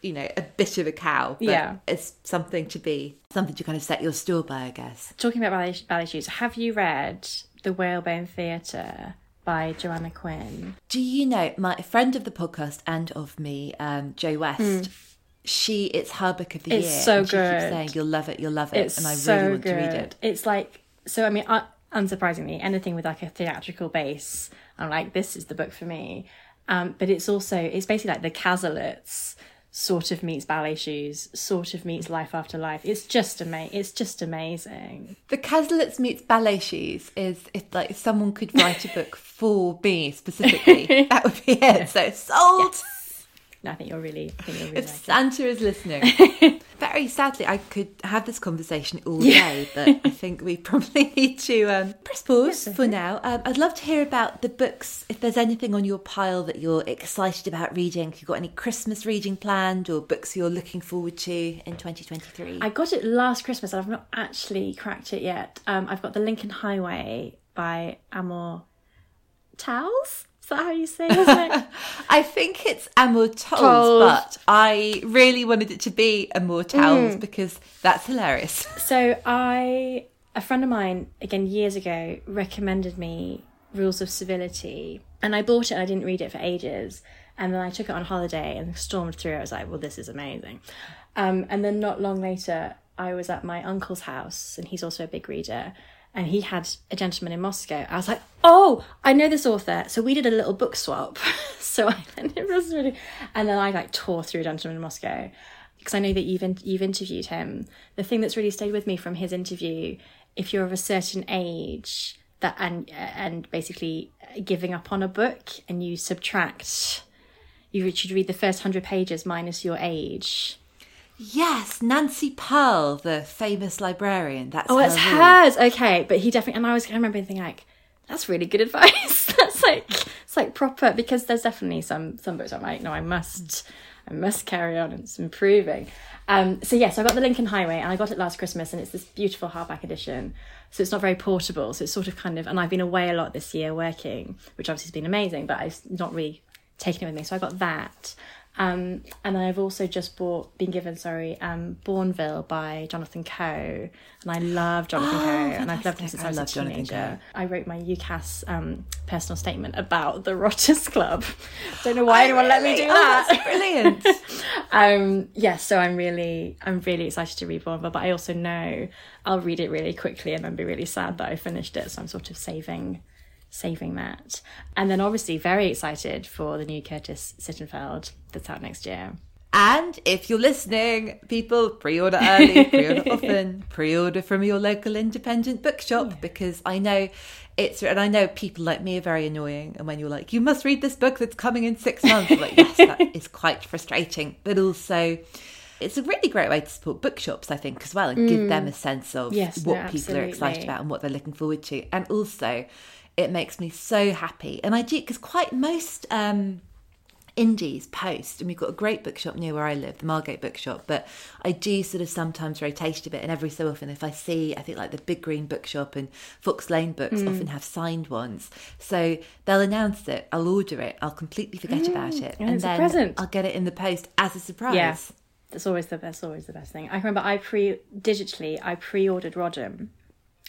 you 0.03 0.12
know, 0.12 0.28
a 0.37 0.43
bit 0.43 0.78
of 0.78 0.87
a 0.87 0.93
cow. 0.93 1.37
But 1.39 1.49
Yeah. 1.49 1.76
it's 1.87 2.14
something 2.24 2.66
to 2.66 2.78
be, 2.78 3.18
something 3.30 3.55
to 3.55 3.64
kind 3.64 3.76
of 3.76 3.82
set 3.82 4.03
your 4.03 4.12
store 4.12 4.43
by, 4.43 4.62
I 4.64 4.70
guess. 4.70 5.12
Talking 5.16 5.43
about 5.43 5.59
ballet, 5.59 5.76
ballet 5.89 6.07
shoes, 6.07 6.26
have 6.26 6.57
you 6.57 6.72
read 6.72 7.28
The 7.62 7.72
Whalebone 7.72 8.26
Theatre 8.26 9.14
by 9.45 9.72
Joanna 9.78 10.11
Quinn? 10.11 10.74
Do 10.89 11.01
you 11.01 11.24
know 11.26 11.55
my 11.57 11.76
friend 11.76 12.14
of 12.16 12.24
the 12.24 12.30
podcast 12.30 12.80
and 12.87 13.11
of 13.12 13.39
me, 13.41 13.72
um, 13.78 14.14
Joe 14.16 14.39
West? 14.39 14.91
She, 15.45 15.84
it's 15.87 16.11
her 16.12 16.32
book 16.32 16.57
of 16.57 16.64
the. 16.64 16.74
It's 16.74 16.89
year. 16.91 17.03
so 17.03 17.18
and 17.18 17.28
she 17.28 17.37
good. 17.37 17.53
keeps 17.61 17.72
saying, 17.72 17.89
"You'll 17.95 18.07
love 18.07 18.28
it, 18.28 18.41
you'll 18.41 18.51
love 18.51 18.74
it," 18.74 18.78
It's 18.87 18.99
and 18.99 19.07
I 19.07 19.14
so 19.14 19.37
really 19.37 19.51
want 19.51 19.62
good. 19.62 19.68
to 19.70 19.76
read 19.76 19.95
it. 19.95 20.14
It's 20.20 20.45
like 20.45 20.80
so. 21.07 21.24
I 21.24 21.30
mean, 21.30 21.45
uh, 21.47 21.64
unsurprisingly, 21.93 22.59
anything 22.61 22.97
with 22.97 23.05
like 23.05 23.22
a 23.22 23.28
theatrical 23.28 23.89
base, 23.89 24.51
I'm 24.79 24.91
like, 24.91 25.12
this 25.12 25.37
is 25.37 25.47
the 25.47 25.55
book 25.55 25.72
for 25.72 25.85
me. 25.85 26.27
Um, 26.68 26.95
but 26.99 27.09
it's 27.11 27.29
also 27.29 27.57
it's 27.59 27.87
basically 27.87 28.12
like 28.14 28.22
the 28.22 28.31
Cazalets 28.31 29.37
sort 29.70 30.11
of 30.11 30.22
meets 30.22 30.45
ballet 30.47 30.74
shoes, 30.74 31.29
sort 31.39 31.74
of 31.74 31.85
meets 31.85 32.09
life 32.09 32.35
after 32.35 32.57
life. 32.57 32.81
It's 32.83 33.05
just 33.07 33.43
ama- 33.43 33.68
It's 33.72 33.93
just 33.93 34.22
amazing. 34.22 35.16
The 35.29 35.37
Cazalets 35.39 35.99
meets 35.99 36.22
ballet 36.22 36.59
shoes 36.59 37.11
is 37.14 37.39
if 37.53 37.64
like 37.74 37.95
someone 37.95 38.33
could 38.33 38.55
write 38.59 38.85
a 38.85 38.89
book 38.89 39.14
for 39.41 39.79
me 39.85 40.12
specifically, 40.12 41.07
that 41.11 41.24
would 41.24 41.45
be 41.45 41.53
it. 41.62 41.89
So 41.91 42.11
sold. 42.11 42.74
No, 43.66 43.72
I 43.72 43.74
think 43.74 43.90
you're 43.90 44.00
really, 44.00 44.28
think 44.28 44.60
you're 44.60 44.68
really 44.68 44.78
If 44.78 44.86
like. 44.86 44.94
Santa 44.94 45.44
is 45.44 45.60
listening, 45.60 46.04
very 46.78 47.08
sadly, 47.08 47.48
I 47.48 47.58
could 47.58 47.88
have 48.04 48.24
this 48.24 48.38
conversation 48.38 49.00
all 49.04 49.18
day, 49.18 49.68
but 49.74 49.88
I 50.04 50.10
think 50.10 50.40
we 50.40 50.56
probably 50.56 51.12
need 51.16 51.40
to 51.40 51.64
um, 51.64 51.94
press 52.04 52.22
pause 52.22 52.68
for 52.76 52.86
now. 52.86 53.18
Um, 53.24 53.42
I'd 53.44 53.58
love 53.58 53.74
to 53.74 53.82
hear 53.82 54.02
about 54.02 54.42
the 54.42 54.48
books. 54.48 55.04
If 55.08 55.18
there's 55.18 55.36
anything 55.36 55.74
on 55.74 55.84
your 55.84 55.98
pile 55.98 56.44
that 56.44 56.60
you're 56.60 56.84
excited 56.86 57.48
about 57.48 57.74
reading, 57.74 58.12
if 58.12 58.22
you've 58.22 58.28
got 58.28 58.34
any 58.34 58.50
Christmas 58.50 59.04
reading 59.04 59.36
planned 59.36 59.90
or 59.90 60.00
books 60.00 60.36
you're 60.36 60.48
looking 60.48 60.80
forward 60.80 61.16
to 61.16 61.32
in 61.32 61.76
2023. 61.76 62.60
I 62.62 62.68
got 62.68 62.92
it 62.92 63.02
last 63.02 63.44
Christmas 63.44 63.74
I've 63.74 63.88
not 63.88 64.06
actually 64.12 64.74
cracked 64.74 65.12
it 65.12 65.22
yet. 65.22 65.58
Um, 65.66 65.88
I've 65.88 66.02
got 66.02 66.12
The 66.12 66.20
Lincoln 66.20 66.50
Highway 66.50 67.36
by 67.56 67.98
Amor 68.12 68.62
Towles. 69.56 70.26
Is 70.47 70.51
that 70.51 70.59
how 70.62 70.70
you 70.70 70.86
say 70.86 71.09
it? 71.11 71.64
I 72.09 72.22
think 72.22 72.66
it's 72.66 72.88
Tolls. 72.97 74.01
but 74.01 74.38
I 74.47 75.03
really 75.05 75.44
wanted 75.44 75.72
it 75.72 75.80
to 75.80 75.90
be 75.90 76.30
Amour 76.36 76.62
Towels 76.62 77.16
Mm. 77.16 77.20
because 77.20 77.59
that's 77.82 78.07
hilarious. 78.07 78.64
So 78.78 79.18
I, 79.26 80.07
a 80.36 80.40
friend 80.40 80.62
of 80.62 80.70
mine, 80.70 81.09
again 81.20 81.49
years 81.49 81.74
ago, 81.74 82.20
recommended 82.28 82.97
me 82.97 83.42
Rules 83.74 84.01
of 84.01 84.09
Civility, 84.09 85.01
and 85.20 85.34
I 85.34 85.42
bought 85.42 85.72
it. 85.72 85.74
and 85.74 85.82
I 85.82 85.86
didn't 85.86 86.05
read 86.05 86.20
it 86.20 86.30
for 86.30 86.38
ages, 86.38 87.03
and 87.36 87.53
then 87.53 87.61
I 87.61 87.70
took 87.70 87.88
it 87.88 87.92
on 87.97 88.05
holiday 88.05 88.57
and 88.57 88.78
stormed 88.78 89.16
through. 89.16 89.34
I 89.34 89.40
was 89.40 89.51
like, 89.51 89.68
"Well, 89.68 89.80
this 89.80 89.99
is 89.99 90.09
amazing." 90.09 90.61
Um, 91.16 91.47
and 91.49 91.64
then 91.64 91.80
not 91.80 92.01
long 92.01 92.20
later, 92.20 92.76
I 92.97 93.14
was 93.14 93.28
at 93.30 93.42
my 93.42 93.64
uncle's 93.64 94.03
house, 94.03 94.57
and 94.59 94.68
he's 94.68 94.84
also 94.84 95.03
a 95.03 95.09
big 95.09 95.28
reader. 95.28 95.72
And 96.16 96.28
he 96.28 96.40
had 96.40 96.66
A 96.90 96.96
Gentleman 96.96 97.34
in 97.34 97.42
Moscow. 97.42 97.86
I 97.90 97.96
was 97.96 98.08
like, 98.08 98.22
oh, 98.42 98.82
I 99.04 99.12
know 99.12 99.28
this 99.28 99.44
author. 99.44 99.84
So 99.86 100.00
we 100.00 100.14
did 100.14 100.24
a 100.24 100.30
little 100.30 100.54
book 100.54 100.74
swap. 100.74 101.18
so 101.60 101.90
I, 101.90 102.04
and 102.16 102.36
it 102.36 102.48
was 102.48 102.72
really, 102.72 102.96
and 103.34 103.46
then 103.46 103.58
I 103.58 103.70
like 103.70 103.92
tore 103.92 104.24
through 104.24 104.40
A 104.40 104.44
Gentleman 104.44 104.76
in 104.76 104.82
Moscow 104.82 105.30
because 105.78 105.92
I 105.94 105.98
know 105.98 106.14
that 106.14 106.22
you've 106.22 106.42
in, 106.42 106.56
you've 106.64 106.82
interviewed 106.82 107.26
him. 107.26 107.66
The 107.96 108.02
thing 108.02 108.22
that's 108.22 108.36
really 108.36 108.50
stayed 108.50 108.72
with 108.72 108.86
me 108.86 108.96
from 108.96 109.16
his 109.16 109.30
interview, 109.30 109.98
if 110.34 110.54
you're 110.54 110.64
of 110.64 110.72
a 110.72 110.78
certain 110.78 111.24
age, 111.28 112.18
that 112.40 112.56
and 112.58 112.90
and 112.90 113.48
basically 113.50 114.10
giving 114.42 114.74
up 114.74 114.90
on 114.90 115.02
a 115.02 115.08
book 115.08 115.50
and 115.68 115.84
you 115.84 115.96
subtract, 115.96 117.02
you 117.70 117.94
should 117.94 118.10
read 118.10 118.26
the 118.26 118.32
first 118.32 118.62
hundred 118.62 118.84
pages 118.84 119.26
minus 119.26 119.64
your 119.64 119.76
age 119.78 120.58
Yes, 121.18 121.80
Nancy 121.80 122.30
Pearl, 122.30 122.96
the 122.96 123.22
famous 123.22 123.80
librarian. 123.80 124.50
That's 124.50 124.70
oh, 124.70 124.78
her 124.78 124.86
it's 124.86 124.94
rule. 124.96 125.22
hers. 125.22 125.56
Okay, 125.56 126.04
but 126.06 126.18
he 126.18 126.30
definitely. 126.30 126.58
And 126.58 126.66
I 126.66 126.74
was. 126.74 126.90
I 126.90 126.94
remember 126.94 127.18
thinking 127.18 127.38
like, 127.38 127.64
that's 128.06 128.28
really 128.28 128.46
good 128.46 128.60
advice. 128.62 129.26
that's 129.26 129.62
like 129.62 129.90
it's 129.90 130.36
like 130.36 130.54
proper 130.54 130.92
because 130.92 131.24
there's 131.24 131.42
definitely 131.42 131.82
some 131.82 132.18
some 132.18 132.36
books 132.36 132.52
I'm 132.52 132.62
like, 132.62 132.82
no, 132.82 132.92
I 132.92 133.00
must, 133.00 133.66
I 134.08 134.12
must 134.12 134.44
carry 134.44 134.78
on. 134.78 134.92
It's 134.92 135.18
improving. 135.18 135.86
Um. 136.28 136.62
So 136.62 136.76
yes, 136.76 136.90
yeah, 136.90 136.94
so 136.96 137.02
I 137.02 137.06
got 137.06 137.14
the 137.14 137.22
Lincoln 137.22 137.46
Highway, 137.46 137.78
and 137.78 137.90
I 137.90 137.96
got 137.96 138.10
it 138.10 138.18
last 138.18 138.38
Christmas, 138.38 138.72
and 138.74 138.82
it's 138.82 138.90
this 138.90 139.04
beautiful 139.04 139.48
hardback 139.48 139.84
edition. 139.84 140.34
So 140.70 140.82
it's 140.82 140.92
not 140.92 141.00
very 141.00 141.14
portable. 141.14 141.72
So 141.72 141.84
it's 141.84 141.92
sort 141.92 142.08
of 142.08 142.16
kind 142.16 142.38
of, 142.38 142.46
and 142.46 142.60
I've 142.60 142.68
been 142.68 142.80
away 142.80 143.08
a 143.08 143.14
lot 143.14 143.32
this 143.32 143.54
year 143.54 143.74
working, 143.74 144.36
which 144.56 144.68
obviously 144.68 144.88
has 144.88 144.92
been 144.92 145.06
amazing, 145.06 145.46
but 145.46 145.58
I've 145.58 145.80
not 145.88 146.12
really 146.12 146.42
taken 146.76 147.04
it 147.04 147.12
with 147.12 147.14
me. 147.14 147.22
So 147.22 147.36
I 147.36 147.38
got 147.38 147.58
that. 147.60 148.14
Um, 148.59 149.02
and 149.22 149.36
I've 149.36 149.59
also 149.59 149.86
just 149.86 150.16
bought, 150.16 150.57
been 150.57 150.70
given, 150.70 150.96
sorry, 150.96 151.38
um, 151.42 151.76
Bournville 151.84 152.48
by 152.48 152.86
Jonathan 152.90 153.22
Coe, 153.22 153.90
and 154.22 154.30
I 154.30 154.38
love 154.38 154.88
Jonathan 154.88 155.14
Oh, 155.16 155.22
Coe, 155.24 155.28
and 155.61 155.70
I've 155.70 155.84
loved 155.84 155.98
him 155.98 156.09
since 156.09 156.22
I 156.22 156.26
I, 156.26 156.30
was 156.30 156.36
love 156.38 156.48
a 156.48 156.50
Jonathan 156.50 156.74
teenager. 156.76 157.20
I 157.34 157.44
wrote 157.44 157.66
my 157.66 157.78
UCAS 157.78 158.44
um, 158.48 158.86
personal 159.07 159.36
statement 159.36 159.74
about 159.76 160.24
the 160.24 160.34
Rotters 160.44 160.88
Club. 160.88 161.24
Don't 161.84 161.96
know 161.96 162.07
why 162.07 162.24
anyone 162.24 162.48
let 162.48 162.62
me 162.62 162.76
do 162.76 162.84
Oh, 162.84 163.24
that. 163.28 163.42
brilliant. 163.44 164.07
um, 164.72 165.28
yes, 165.34 165.62
so 165.62 165.78
I'm 165.78 165.96
really, 165.96 166.57
I'm 166.62 166.80
really 166.80 167.07
excited 167.09 167.36
to 167.38 167.46
read 167.46 167.62
Bournville, 167.62 167.92
but 167.92 168.02
I 168.02 168.11
also 168.11 168.32
know 168.32 168.88
I'll 169.26 169.40
read 169.40 169.61
it 169.61 169.70
really 169.70 169.92
quickly 169.92 170.32
and 170.32 170.42
then 170.44 170.57
be 170.57 170.64
really 170.64 170.86
sad 170.86 171.18
that 171.18 171.28
I 171.30 171.36
finished 171.36 171.76
it. 171.76 171.90
So 171.90 172.00
I'm 172.00 172.09
sort 172.09 172.30
of 172.30 172.38
saving 172.38 173.02
saving 173.57 173.94
that. 173.96 174.40
And 174.76 174.90
then 174.90 175.00
obviously 175.00 175.38
very 175.38 175.68
excited 175.68 176.26
for 176.26 176.59
the 176.59 176.64
new 176.64 176.82
Curtis 176.82 177.34
Sittenfeld 177.40 178.12
that's 178.32 178.50
out 178.50 178.62
next 178.62 178.86
year. 178.86 179.14
And 179.52 179.98
if 180.04 180.28
you're 180.28 180.38
listening, 180.38 181.18
people 181.28 181.70
pre-order 181.70 182.18
early, 182.20 182.64
pre-order 182.66 183.02
often, 183.11 183.64
pre-order 183.70 184.20
from 184.20 184.42
your 184.42 184.59
local 184.59 184.96
independent 184.96 185.62
bookshop 185.62 186.20
because 186.20 186.61
I 186.66 186.78
know 186.78 187.09
it's 187.57 187.82
and 187.82 187.98
I 187.98 188.09
know 188.09 188.28
people 188.28 188.64
like 188.64 188.82
me 188.82 188.98
are 188.98 189.02
very 189.02 189.26
annoying. 189.26 189.76
And 189.78 189.86
when 189.86 189.98
you're 189.98 190.11
like, 190.11 190.34
you 190.34 190.42
must 190.42 190.66
read 190.66 190.82
this 190.82 190.94
book 190.94 191.18
that's 191.18 191.34
coming 191.34 191.64
in 191.64 191.78
six 191.78 192.04
months, 192.04 192.30
I'm 192.30 192.40
like 192.40 192.57
yes, 192.57 192.76
that 192.76 193.00
is 193.16 193.28
quite 193.28 193.64
frustrating. 193.64 194.36
But 194.44 194.59
also, 194.59 195.18
it's 195.80 195.96
a 195.96 196.02
really 196.02 196.28
great 196.28 196.50
way 196.50 196.61
to 196.61 196.68
support 196.68 197.00
bookshops, 197.00 197.50
I 197.50 197.57
think, 197.57 197.82
as 197.82 197.94
well, 197.94 198.11
and 198.11 198.28
give 198.28 198.48
them 198.48 198.66
mm. 198.66 198.68
a 198.68 198.72
sense 198.72 199.14
of 199.14 199.32
Yes, 199.32 199.64
what 199.64 199.84
no, 199.84 199.88
people 199.90 200.16
are 200.18 200.24
excited 200.24 200.64
about 200.64 200.80
and 200.80 200.90
what 200.90 201.00
they're 201.00 201.11
looking 201.11 201.32
forward 201.32 201.62
to. 201.64 201.82
And 201.92 202.07
also, 202.11 202.66
it 203.16 203.30
makes 203.30 203.58
me 203.60 203.68
so 203.70 204.12
happy. 204.12 204.62
And 204.64 204.74
I 204.74 204.82
do 204.82 205.00
because 205.00 205.18
quite 205.18 205.52
most. 205.52 206.06
um 206.10 206.60
indies 207.38 207.86
post 207.88 208.40
and 208.40 208.48
we've 208.48 208.56
got 208.56 208.70
a 208.70 208.72
great 208.72 209.04
bookshop 209.04 209.36
near 209.36 209.52
where 209.52 209.66
I 209.66 209.74
live, 209.74 209.98
the 209.98 210.06
Margate 210.06 210.40
bookshop, 210.40 210.84
but 210.86 211.06
I 211.42 211.52
do 211.52 211.82
sort 211.82 212.00
of 212.00 212.08
sometimes 212.08 212.62
rotate 212.62 213.06
a 213.06 213.10
bit 213.10 213.20
and 213.22 213.30
every 213.30 213.50
so 213.50 213.68
often 213.68 213.90
if 213.90 214.02
I 214.02 214.10
see 214.10 214.54
I 214.56 214.62
think 214.62 214.78
like 214.78 214.90
the 214.90 214.96
Big 215.02 215.20
Green 215.20 215.44
bookshop 215.44 215.96
and 215.96 216.08
Fox 216.40 216.70
Lane 216.70 216.92
books 216.92 217.20
Hmm. 217.20 217.28
often 217.28 217.48
have 217.48 217.62
signed 217.62 218.08
ones. 218.08 218.50
So 218.78 219.18
they'll 219.44 219.60
announce 219.60 220.08
it, 220.08 220.26
I'll 220.32 220.48
order 220.48 220.80
it, 220.80 220.96
I'll 221.02 221.10
completely 221.10 221.58
forget 221.58 221.86
about 221.86 222.14
it 222.14 222.36
and 222.40 222.48
and 222.48 222.60
then. 222.62 223.14
I'll 223.18 223.26
get 223.26 223.44
it 223.44 223.54
in 223.54 223.64
the 223.64 223.70
post 223.70 224.08
as 224.16 224.34
a 224.34 224.40
surprise. 224.40 224.74
Yeah. 224.74 224.96
That's 225.50 225.66
always 225.66 225.88
the 225.88 225.98
best, 225.98 226.24
always 226.24 226.46
the 226.46 226.54
best 226.54 226.72
thing. 226.72 226.88
I 226.90 226.96
remember 226.96 227.20
I 227.20 227.36
pre 227.36 227.80
digitally 228.00 228.58
I 228.62 228.76
pre-ordered 228.76 229.34
Rodham. 229.34 229.88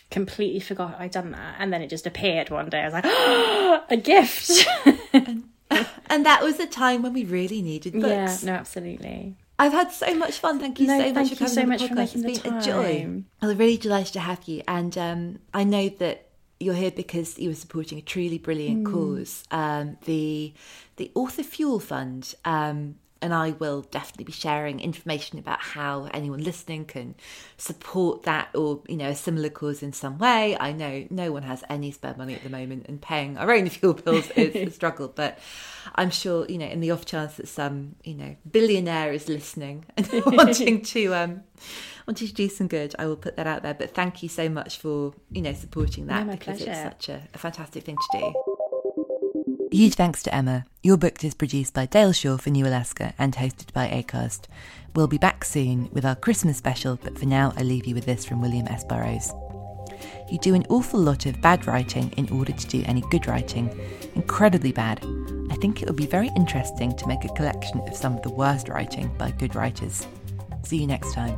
Completely 0.09 0.59
forgot 0.61 0.95
I'd 0.99 1.11
done 1.11 1.31
that, 1.31 1.55
and 1.59 1.71
then 1.73 1.81
it 1.81 1.89
just 1.89 2.07
appeared 2.07 2.49
one 2.49 2.69
day. 2.69 2.81
I 2.81 2.85
was 2.85 2.93
like, 2.93 3.05
a 3.89 3.97
gift. 3.97 4.65
And 6.09 6.25
that 6.25 6.41
was 6.41 6.57
a 6.61 6.65
time 6.65 7.01
when 7.01 7.11
we 7.11 7.25
really 7.25 7.61
needed 7.61 7.91
books. 7.93 8.07
yeah, 8.07 8.37
no, 8.43 8.53
absolutely. 8.53 9.35
I've 9.59 9.73
had 9.73 9.91
so 9.91 10.15
much 10.15 10.39
fun. 10.39 10.57
Thank 10.59 10.79
you 10.79 10.87
No, 10.87 10.97
so 10.97 11.05
much 11.07 11.13
thank 11.15 11.29
for 11.29 11.35
coming 11.35 11.53
so 11.53 11.61
on 11.61 11.67
the 11.67 11.71
much 11.73 11.81
for 11.81 11.87
podcast. 11.89 11.95
making 11.97 12.23
it's 12.29 12.39
the 12.39 12.49
been 12.49 12.57
a 12.57 12.61
joy. 12.61 13.23
I'm 13.41 13.57
really 13.57 13.75
delighted 13.75 14.13
to 14.13 14.19
have 14.21 14.47
you, 14.47 14.63
and 14.69 14.97
um, 14.97 15.39
I 15.53 15.65
know 15.65 15.89
that 15.89 16.29
you're 16.61 16.73
here 16.73 16.91
because 16.91 17.37
you 17.37 17.49
were 17.49 17.55
supporting 17.55 17.97
a 17.97 18.01
truly 18.01 18.37
brilliant 18.37 18.87
Hmm. 18.87 18.93
cause, 18.93 19.43
um, 19.51 19.97
the 20.05 20.53
the 20.95 21.11
Author 21.15 21.43
Fuel 21.43 21.81
Fund. 21.81 22.33
Um, 22.45 22.95
and 23.21 23.33
I 23.33 23.51
will 23.51 23.81
definitely 23.81 24.25
be 24.25 24.31
sharing 24.31 24.79
information 24.79 25.39
about 25.39 25.59
how 25.59 26.09
anyone 26.13 26.43
listening 26.43 26.85
can 26.85 27.15
support 27.57 28.23
that 28.23 28.49
or, 28.55 28.81
you 28.87 28.97
know, 28.97 29.09
a 29.09 29.15
similar 29.15 29.49
cause 29.49 29.81
in 29.81 29.93
some 29.93 30.17
way. 30.17 30.57
I 30.59 30.71
know 30.71 31.05
no 31.09 31.31
one 31.31 31.43
has 31.43 31.63
any 31.69 31.91
spare 31.91 32.15
money 32.17 32.35
at 32.35 32.43
the 32.43 32.49
moment 32.49 32.85
and 32.87 33.01
paying 33.01 33.37
our 33.37 33.51
own 33.51 33.69
fuel 33.69 33.93
bills 33.93 34.29
is 34.31 34.55
a 34.55 34.71
struggle, 34.71 35.07
but 35.07 35.39
I'm 35.95 36.09
sure, 36.09 36.45
you 36.47 36.57
know, 36.57 36.67
in 36.67 36.79
the 36.79 36.91
off 36.91 37.05
chance 37.05 37.37
that 37.37 37.47
some, 37.47 37.95
you 38.03 38.13
know, 38.13 38.35
billionaire 38.49 39.11
is 39.13 39.27
listening 39.27 39.85
and 39.97 40.07
wanting 40.25 40.81
to 40.83 41.13
um 41.15 41.43
wanting 42.05 42.27
to 42.27 42.33
do 42.33 42.47
some 42.49 42.67
good, 42.67 42.95
I 42.97 43.05
will 43.05 43.17
put 43.17 43.35
that 43.35 43.47
out 43.47 43.63
there. 43.63 43.73
But 43.73 43.93
thank 43.93 44.23
you 44.23 44.29
so 44.29 44.47
much 44.47 44.77
for, 44.77 45.13
you 45.31 45.41
know, 45.41 45.53
supporting 45.53 46.07
that 46.07 46.29
because 46.29 46.57
pleasure. 46.61 46.71
it's 46.71 46.81
such 46.81 47.09
a, 47.09 47.27
a 47.33 47.37
fantastic 47.37 47.83
thing 47.83 47.97
to 48.11 48.19
do. 48.19 48.57
Huge 49.69 49.95
thanks 49.95 50.23
to 50.23 50.33
Emma. 50.33 50.63
Your 50.81 50.95
book 50.95 51.21
is 51.25 51.33
produced 51.33 51.73
by 51.73 51.87
Dale 51.87 52.13
Shaw 52.13 52.37
for 52.37 52.51
New 52.51 52.65
Alaska 52.65 53.13
and 53.19 53.35
hosted 53.35 53.73
by 53.73 53.89
Acast. 53.89 54.45
We'll 54.95 55.07
be 55.07 55.17
back 55.17 55.43
soon 55.43 55.89
with 55.91 56.05
our 56.05 56.15
Christmas 56.15 56.55
special, 56.57 56.97
but 57.03 57.19
for 57.19 57.25
now, 57.25 57.53
I 57.57 57.63
leave 57.63 57.85
you 57.85 57.93
with 57.93 58.05
this 58.05 58.23
from 58.23 58.41
William 58.41 58.65
S. 58.67 58.85
Burroughs. 58.85 59.33
You 60.31 60.39
do 60.39 60.55
an 60.55 60.65
awful 60.69 61.01
lot 61.01 61.25
of 61.25 61.41
bad 61.41 61.67
writing 61.67 62.13
in 62.15 62.29
order 62.29 62.53
to 62.53 62.67
do 62.67 62.81
any 62.85 63.01
good 63.11 63.27
writing. 63.27 63.69
Incredibly 64.15 64.71
bad. 64.71 65.05
I 65.51 65.55
think 65.55 65.81
it 65.81 65.87
would 65.87 65.97
be 65.97 66.05
very 66.05 66.29
interesting 66.37 66.95
to 66.95 67.07
make 67.07 67.25
a 67.25 67.33
collection 67.33 67.81
of 67.81 67.95
some 67.95 68.15
of 68.15 68.21
the 68.21 68.31
worst 68.31 68.69
writing 68.69 69.13
by 69.17 69.31
good 69.31 69.53
writers. 69.53 70.07
See 70.63 70.77
you 70.77 70.87
next 70.87 71.13
time. 71.13 71.37